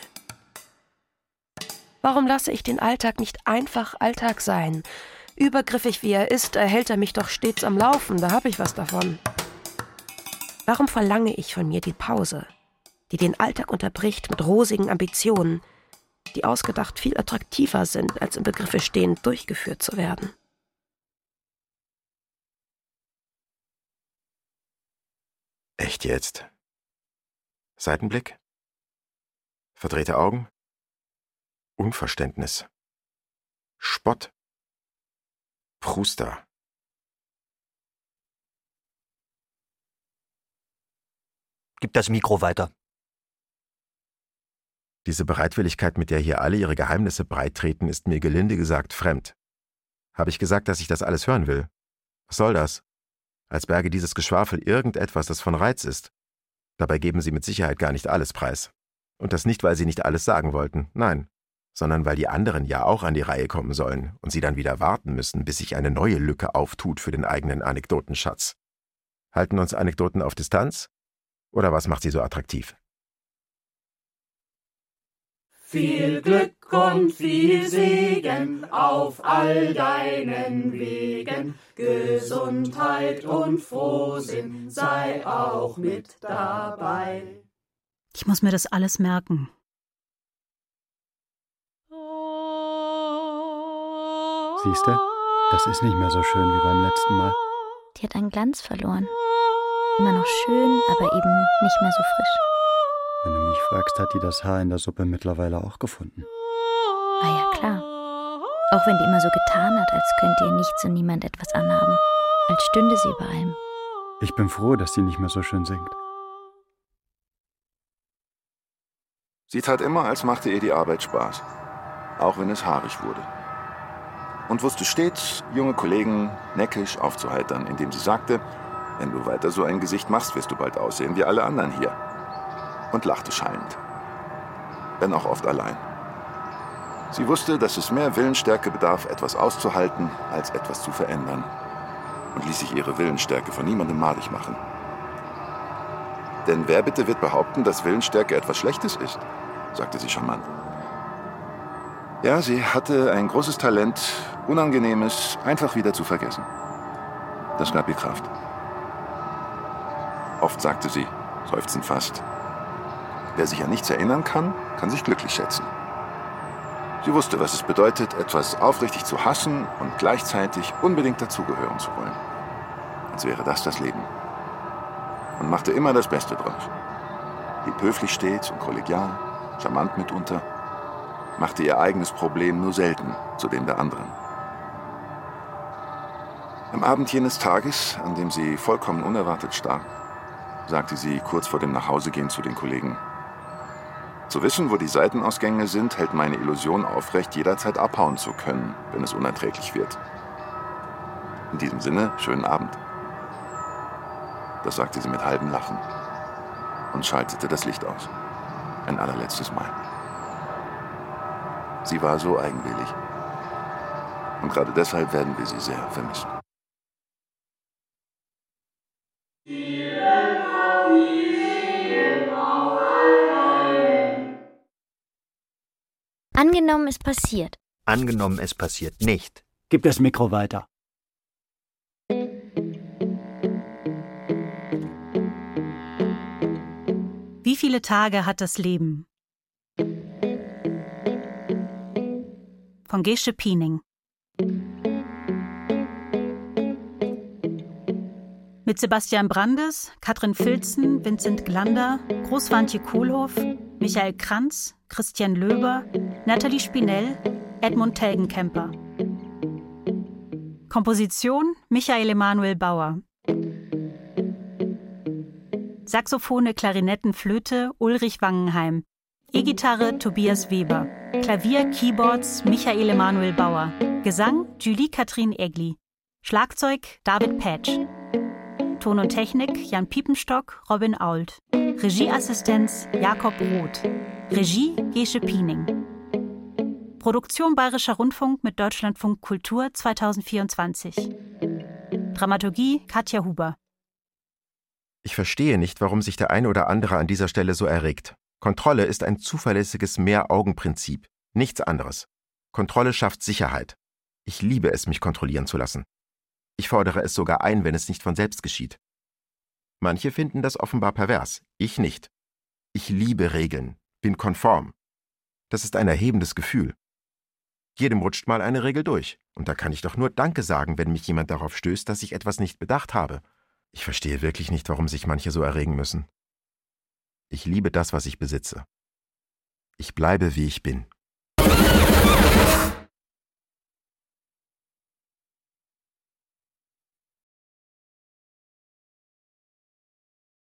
Warum 2.01 2.25
lasse 2.25 2.51
ich 2.51 2.63
den 2.63 2.79
Alltag 2.79 3.19
nicht 3.19 3.45
einfach 3.45 3.93
Alltag 3.99 4.41
sein? 4.41 4.81
Übergriffig 5.35 6.01
wie 6.01 6.13
er 6.13 6.31
ist, 6.31 6.55
erhält 6.55 6.89
er 6.89 6.97
mich 6.97 7.13
doch 7.13 7.27
stets 7.27 7.63
am 7.63 7.77
Laufen, 7.77 8.17
da 8.19 8.31
habe 8.31 8.49
ich 8.49 8.57
was 8.57 8.73
davon. 8.73 9.19
Warum 10.65 10.87
verlange 10.87 11.35
ich 11.35 11.53
von 11.53 11.67
mir 11.67 11.81
die 11.81 11.93
Pause, 11.93 12.47
die 13.11 13.17
den 13.17 13.39
Alltag 13.39 13.71
unterbricht 13.71 14.31
mit 14.31 14.43
rosigen 14.43 14.89
Ambitionen, 14.89 15.61
die 16.33 16.43
ausgedacht 16.43 16.99
viel 16.99 17.17
attraktiver 17.17 17.85
sind, 17.85 18.21
als 18.21 18.35
im 18.35 18.43
Begriffe 18.43 18.79
stehend 18.79 19.25
durchgeführt 19.25 19.81
zu 19.81 19.97
werden? 19.97 20.33
Echt 25.77 26.03
jetzt? 26.05 26.45
Seitenblick? 27.77 28.39
Verdrehte 29.77 30.17
Augen? 30.17 30.49
Unverständnis. 31.77 32.65
Spott. 33.77 34.33
Pruster. 35.79 36.47
Gib 41.81 41.93
das 41.93 42.09
Mikro 42.09 42.41
weiter. 42.41 42.74
Diese 45.07 45.25
Bereitwilligkeit, 45.25 45.97
mit 45.97 46.09
der 46.09 46.19
hier 46.19 46.41
alle 46.41 46.57
ihre 46.57 46.75
Geheimnisse 46.75 47.25
breittreten, 47.25 47.87
ist 47.87 48.07
mir 48.07 48.19
gelinde 48.19 48.57
gesagt 48.57 48.93
fremd. 48.93 49.35
Habe 50.15 50.29
ich 50.29 50.39
gesagt, 50.39 50.67
dass 50.67 50.79
ich 50.79 50.87
das 50.87 51.03
alles 51.03 51.27
hören 51.27 51.45
will? 51.45 51.67
Was 52.27 52.37
soll 52.37 52.53
das? 52.53 52.81
Als 53.49 53.67
berge 53.67 53.89
dieses 53.89 54.15
Geschwafel 54.15 54.59
irgendetwas, 54.59 55.27
das 55.27 55.41
von 55.41 55.53
Reiz 55.53 55.83
ist. 55.83 56.11
Dabei 56.77 56.97
geben 56.97 57.21
sie 57.21 57.31
mit 57.31 57.45
Sicherheit 57.45 57.77
gar 57.77 57.91
nicht 57.91 58.07
alles 58.07 58.33
preis. 58.33 58.71
Und 59.17 59.31
das 59.31 59.45
nicht, 59.45 59.63
weil 59.63 59.75
sie 59.75 59.85
nicht 59.85 60.03
alles 60.03 60.25
sagen 60.25 60.53
wollten, 60.53 60.89
nein, 60.93 61.27
sondern 61.77 62.05
weil 62.05 62.15
die 62.15 62.27
anderen 62.27 62.65
ja 62.65 62.83
auch 62.83 63.03
an 63.03 63.13
die 63.13 63.21
Reihe 63.21 63.47
kommen 63.47 63.73
sollen 63.73 64.17
und 64.21 64.31
sie 64.31 64.41
dann 64.41 64.55
wieder 64.55 64.79
warten 64.79 65.13
müssen, 65.13 65.45
bis 65.45 65.57
sich 65.59 65.75
eine 65.75 65.91
neue 65.91 66.17
Lücke 66.17 66.55
auftut 66.55 66.99
für 66.99 67.11
den 67.11 67.25
eigenen 67.25 67.61
Anekdotenschatz. 67.61 68.55
Halten 69.31 69.59
uns 69.59 69.73
Anekdoten 69.73 70.21
auf 70.21 70.35
Distanz? 70.35 70.89
Oder 71.51 71.71
was 71.71 71.87
macht 71.87 72.03
sie 72.03 72.09
so 72.09 72.21
attraktiv? 72.21 72.75
Viel 75.67 76.21
Glück 76.21 76.71
und 76.71 77.11
viel 77.11 77.67
Segen 77.67 78.71
auf 78.71 79.25
all 79.25 79.73
deinen 79.73 80.71
Wegen, 80.73 81.57
Gesundheit 81.73 83.25
und 83.25 83.57
Frohsinn 83.57 84.69
sei 84.69 85.25
auch 85.25 85.77
mit 85.77 86.17
dabei. 86.21 87.41
Ich 88.15 88.27
muss 88.27 88.43
mir 88.43 88.51
das 88.51 88.67
alles 88.67 88.99
merken. 88.99 89.49
Siehste, 94.63 94.99
das 95.49 95.65
ist 95.65 95.81
nicht 95.81 95.95
mehr 95.95 96.11
so 96.11 96.21
schön 96.21 96.47
wie 96.47 96.63
beim 96.63 96.83
letzten 96.83 97.17
Mal. 97.17 97.33
Die 97.97 98.03
hat 98.03 98.15
einen 98.15 98.29
Glanz 98.29 98.61
verloren. 98.61 99.07
Immer 99.97 100.11
noch 100.11 100.25
schön, 100.45 100.79
aber 100.91 101.11
eben 101.11 101.45
nicht 101.63 101.81
mehr 101.81 101.91
so 101.91 102.03
frisch. 102.03 102.54
Wenn 103.25 103.33
du 103.33 103.39
mich 103.39 103.59
fragst, 103.69 103.97
hat 103.97 104.13
die 104.13 104.19
das 104.19 104.43
Haar 104.43 104.61
in 104.61 104.69
der 104.69 104.77
Suppe 104.77 105.03
mittlerweile 105.03 105.57
auch 105.57 105.79
gefunden. 105.79 106.23
War 107.21 107.29
ja 107.29 107.45
klar. 107.57 107.81
Auch 108.69 108.85
wenn 108.85 108.97
die 108.99 109.03
immer 109.03 109.19
so 109.19 109.29
getan 109.29 109.79
hat, 109.79 109.91
als 109.91 110.03
könnte 110.19 110.45
ihr 110.45 110.51
nichts 110.51 110.83
und 110.83 110.93
niemand 110.93 111.25
etwas 111.25 111.51
anhaben. 111.55 111.97
Als 112.49 112.63
stünde 112.65 112.95
sie 112.95 113.09
über 113.09 113.27
allem. 113.27 113.55
Ich 114.21 114.35
bin 114.35 114.47
froh, 114.47 114.75
dass 114.75 114.93
sie 114.93 115.01
nicht 115.01 115.17
mehr 115.17 115.29
so 115.29 115.41
schön 115.41 115.65
singt. 115.65 115.89
Sie 119.47 119.61
tat 119.61 119.81
immer, 119.81 120.05
als 120.05 120.23
machte 120.23 120.51
ihr 120.51 120.59
die 120.59 120.71
Arbeit 120.71 121.01
Spaß. 121.01 121.41
Auch 122.19 122.37
wenn 122.37 122.51
es 122.51 122.63
haarig 122.63 123.01
wurde. 123.03 123.21
Und 124.49 124.61
wusste 124.61 124.85
stets, 124.85 125.43
junge 125.55 125.73
Kollegen 125.73 126.29
neckisch 126.53 126.99
aufzuheitern, 126.99 127.65
indem 127.65 127.91
sie 127.91 127.99
sagte, 127.99 128.39
wenn 128.99 129.11
du 129.11 129.25
weiter 129.25 129.49
so 129.49 129.63
ein 129.63 129.79
Gesicht 129.79 130.11
machst, 130.11 130.35
wirst 130.35 130.51
du 130.51 130.55
bald 130.55 130.77
aussehen 130.77 131.15
wie 131.15 131.23
alle 131.23 131.43
anderen 131.43 131.71
hier. 131.71 131.91
Und 132.95 133.03
lachte 133.03 133.29
schallend. 133.29 133.77
Wenn 135.01 135.13
auch 135.13 135.25
oft 135.25 135.45
allein. 135.45 135.75
Sie 137.11 137.27
wusste, 137.27 137.59
dass 137.59 137.75
es 137.75 137.91
mehr 137.91 138.15
Willensstärke 138.15 138.71
bedarf, 138.71 139.03
etwas 139.07 139.35
auszuhalten, 139.35 140.09
als 140.31 140.51
etwas 140.51 140.81
zu 140.81 140.91
verändern. 140.91 141.43
Und 142.35 142.45
ließ 142.45 142.59
sich 142.59 142.73
ihre 142.73 142.97
Willensstärke 142.97 143.51
von 143.51 143.65
niemandem 143.65 143.99
madig 143.99 144.31
machen. 144.31 144.55
Denn 146.47 146.69
wer 146.69 146.83
bitte 146.83 147.05
wird 147.05 147.19
behaupten, 147.19 147.65
dass 147.65 147.83
Willensstärke 147.83 148.33
etwas 148.33 148.55
Schlechtes 148.55 148.95
ist? 148.95 149.19
sagte 149.73 149.99
sie 149.99 150.07
charmant. 150.07 150.45
Ja, 152.23 152.41
sie 152.41 152.63
hatte 152.63 153.11
ein 153.11 153.27
großes 153.27 153.57
Talent, 153.57 153.99
Unangenehmes 154.47 155.37
einfach 155.43 155.75
wieder 155.75 155.91
zu 155.91 156.05
vergessen. 156.05 156.45
Das 157.57 157.73
gab 157.73 157.89
ihr 157.89 157.95
Kraft. 157.95 158.23
Oft 160.39 160.61
sagte 160.61 160.87
sie, 160.87 161.05
seufzend 161.51 161.83
fast, 161.83 162.23
wer 163.35 163.47
sich 163.47 163.63
an 163.63 163.69
nichts 163.69 163.89
erinnern 163.89 164.23
kann, 164.23 164.53
kann 164.77 164.89
sich 164.89 165.03
glücklich 165.03 165.31
schätzen. 165.31 165.65
Sie 167.05 167.13
wusste, 167.13 167.39
was 167.39 167.53
es 167.53 167.63
bedeutet, 167.63 168.15
etwas 168.15 168.59
aufrichtig 168.59 169.05
zu 169.05 169.23
hassen 169.23 169.67
und 169.79 169.97
gleichzeitig 169.99 170.73
unbedingt 170.81 171.21
dazugehören 171.21 171.77
zu 171.77 171.95
wollen. 171.95 172.15
Als 173.11 173.25
wäre 173.25 173.43
das 173.43 173.63
das 173.63 173.79
Leben. 173.79 173.99
Und 175.39 175.49
machte 175.49 175.71
immer 175.71 175.93
das 175.93 176.07
Beste 176.07 176.35
draus. 176.35 176.69
Blieb 177.63 177.81
höflich 177.81 178.11
stets 178.11 178.49
und 178.49 178.59
kollegial, 178.59 179.11
charmant 179.61 179.97
mitunter, 179.97 180.41
machte 181.37 181.63
ihr 181.63 181.79
eigenes 181.79 182.11
Problem 182.11 182.61
nur 182.61 182.73
selten 182.73 183.15
zu 183.37 183.47
dem 183.47 183.65
der 183.65 183.79
anderen. 183.79 184.05
Am 186.73 186.83
Abend 186.83 187.11
jenes 187.13 187.39
Tages, 187.39 187.97
an 188.03 188.15
dem 188.15 188.31
sie 188.31 188.57
vollkommen 188.57 189.03
unerwartet 189.03 189.53
starb, 189.53 189.81
sagte 190.67 190.97
sie 190.97 191.19
kurz 191.19 191.47
vor 191.47 191.59
dem 191.59 191.71
Nachhausegehen 191.71 192.29
zu 192.29 192.41
den 192.41 192.55
Kollegen. 192.55 192.97
Zu 194.27 194.41
wissen, 194.41 194.71
wo 194.71 194.77
die 194.77 194.87
Seitenausgänge 194.87 195.67
sind, 195.67 195.97
hält 195.97 196.13
meine 196.13 196.35
Illusion 196.35 196.83
aufrecht, 196.83 197.35
jederzeit 197.35 197.77
abhauen 197.77 198.17
zu 198.17 198.33
können, 198.33 198.73
wenn 198.91 199.03
es 199.03 199.13
unerträglich 199.13 199.75
wird. 199.75 199.97
In 201.51 201.59
diesem 201.59 201.79
Sinne, 201.79 202.11
schönen 202.17 202.43
Abend. 202.43 202.77
Das 204.63 204.75
sagte 204.75 204.99
sie 204.99 205.09
mit 205.09 205.23
halbem 205.23 205.51
Lachen 205.51 205.77
und 206.93 207.05
schaltete 207.05 207.47
das 207.47 207.65
Licht 207.65 207.85
aus. 207.85 208.09
Ein 208.87 208.99
allerletztes 208.99 209.51
Mal. 209.51 209.69
Sie 211.83 212.01
war 212.01 212.17
so 212.17 212.39
eigenwillig. 212.39 212.93
Und 214.41 214.51
gerade 214.51 214.71
deshalb 214.71 215.13
werden 215.13 215.37
wir 215.37 215.45
sie 215.45 215.59
sehr 215.59 215.87
vermissen. 215.91 216.34
Angenommen, 226.35 226.87
es 226.87 226.99
passiert. 226.99 227.57
Angenommen, 227.85 228.39
es 228.39 228.53
passiert 228.53 228.99
nicht. 228.99 229.45
Gib 229.69 229.83
das 229.83 229.99
Mikro 229.99 230.31
weiter. 230.31 230.67
Wie 237.43 237.55
viele 237.55 237.81
Tage 237.81 238.25
hat 238.25 238.41
das 238.41 238.57
Leben? 238.57 239.05
Von 242.83 243.03
Gesche 243.03 243.31
Piening. 243.31 243.79
Mit 248.65 248.79
Sebastian 248.79 249.29
Brandes, 249.29 249.91
Katrin 250.01 250.33
Filzen, 250.33 251.05
Vincent 251.05 251.45
Glander, 251.45 251.99
Großwantje 252.27 252.79
Kohlhoff, 252.81 253.35
Michael 253.79 254.13
Kranz, 254.13 254.74
Christian 254.95 255.35
Löber, 255.35 255.83
Nathalie 256.25 256.57
Spinell, 256.57 257.17
Edmund 257.59 257.97
Telgenkemper. 257.97 258.71
Komposition 260.69 261.53
Michael 261.67 262.11
Emanuel 262.11 262.55
Bauer. 262.55 263.01
Saxophone, 265.83 266.53
Klarinetten, 266.53 267.11
Flöte 267.11 267.71
Ulrich 267.77 268.21
Wangenheim. 268.21 268.85
E-Gitarre 269.33 269.99
Tobias 269.99 270.49
Weber. 270.49 270.87
Klavier, 271.21 271.69
Keyboards 271.71 272.45
Michael 272.45 272.87
Emanuel 272.87 273.33
Bauer. 273.33 273.73
Gesang 274.05 274.47
Julie 274.59 274.89
Katrin 274.89 275.33
Egli. 275.33 275.75
Schlagzeug 276.21 276.87
David 277.03 277.37
Patch. 277.39 277.69
Ton 278.79 278.99
und 278.99 279.09
Technik 279.09 279.57
Jan 279.69 279.87
Piepenstock, 279.87 280.63
Robin 280.69 280.95
Ault. 280.95 281.39
Regieassistenz 281.53 282.87
Jakob 283.01 283.33
Roth. 283.41 283.83
Regie 284.31 284.75
Gesche 284.91 285.19
Piening. 285.19 285.65
Produktion 286.97 287.53
Bayerischer 287.53 287.93
Rundfunk 287.93 288.43
mit 288.43 288.59
Deutschlandfunk 288.59 289.21
Kultur 289.21 289.69
2024. 289.71 290.95
Dramaturgie 292.15 292.85
Katja 292.87 293.23
Huber. 293.23 293.55
Ich 295.03 295.13
verstehe 295.13 295.59
nicht, 295.59 295.79
warum 295.79 296.01
sich 296.01 296.15
der 296.17 296.31
eine 296.31 296.49
oder 296.49 296.67
andere 296.67 296.97
an 296.97 297.05
dieser 297.05 297.27
Stelle 297.27 297.53
so 297.53 297.65
erregt. 297.65 298.15
Kontrolle 298.39 298.85
ist 298.85 299.03
ein 299.03 299.19
zuverlässiges 299.19 299.99
Mehr-Augen-Prinzip, 299.99 301.07
nichts 301.33 301.61
anderes. 301.61 302.07
Kontrolle 302.51 302.93
schafft 302.93 303.21
Sicherheit. 303.21 303.77
Ich 304.25 304.41
liebe 304.41 304.71
es, 304.73 304.87
mich 304.87 304.99
kontrollieren 304.99 305.45
zu 305.45 305.57
lassen. 305.57 305.83
Ich 306.57 306.67
fordere 306.67 307.01
es 307.03 307.13
sogar 307.13 307.43
ein, 307.43 307.63
wenn 307.63 307.75
es 307.75 307.89
nicht 307.89 308.01
von 308.01 308.15
selbst 308.15 308.41
geschieht. 308.41 308.79
Manche 309.79 310.11
finden 310.11 310.41
das 310.41 310.59
offenbar 310.59 310.93
pervers, 310.93 311.43
ich 311.59 311.77
nicht. 311.77 312.09
Ich 312.73 312.89
liebe 312.89 313.33
Regeln, 313.33 313.77
bin 314.05 314.17
konform. 314.17 314.71
Das 315.49 315.63
ist 315.63 315.75
ein 315.75 315.87
erhebendes 315.87 316.35
Gefühl. 316.35 316.75
Jedem 317.79 318.03
rutscht 318.03 318.27
mal 318.27 318.39
eine 318.39 318.63
Regel 318.63 318.83
durch, 318.83 319.17
und 319.33 319.47
da 319.47 319.55
kann 319.55 319.71
ich 319.71 319.81
doch 319.81 319.97
nur 319.97 320.11
Danke 320.11 320.43
sagen, 320.43 320.77
wenn 320.77 320.91
mich 320.91 321.07
jemand 321.07 321.31
darauf 321.31 321.57
stößt, 321.57 321.89
dass 321.89 322.03
ich 322.03 322.13
etwas 322.13 322.39
nicht 322.39 322.59
bedacht 322.59 322.93
habe. 322.93 323.23
Ich 323.71 323.83
verstehe 323.83 324.21
wirklich 324.21 324.51
nicht, 324.51 324.69
warum 324.69 324.87
sich 324.87 325.07
manche 325.07 325.31
so 325.31 325.41
erregen 325.41 325.75
müssen. 325.75 326.05
Ich 327.29 327.45
liebe 327.45 327.71
das, 327.71 327.93
was 327.93 328.05
ich 328.05 328.19
besitze. 328.19 328.67
Ich 329.75 329.95
bleibe, 329.95 330.35
wie 330.35 330.45
ich 330.45 330.61
bin. 330.61 330.85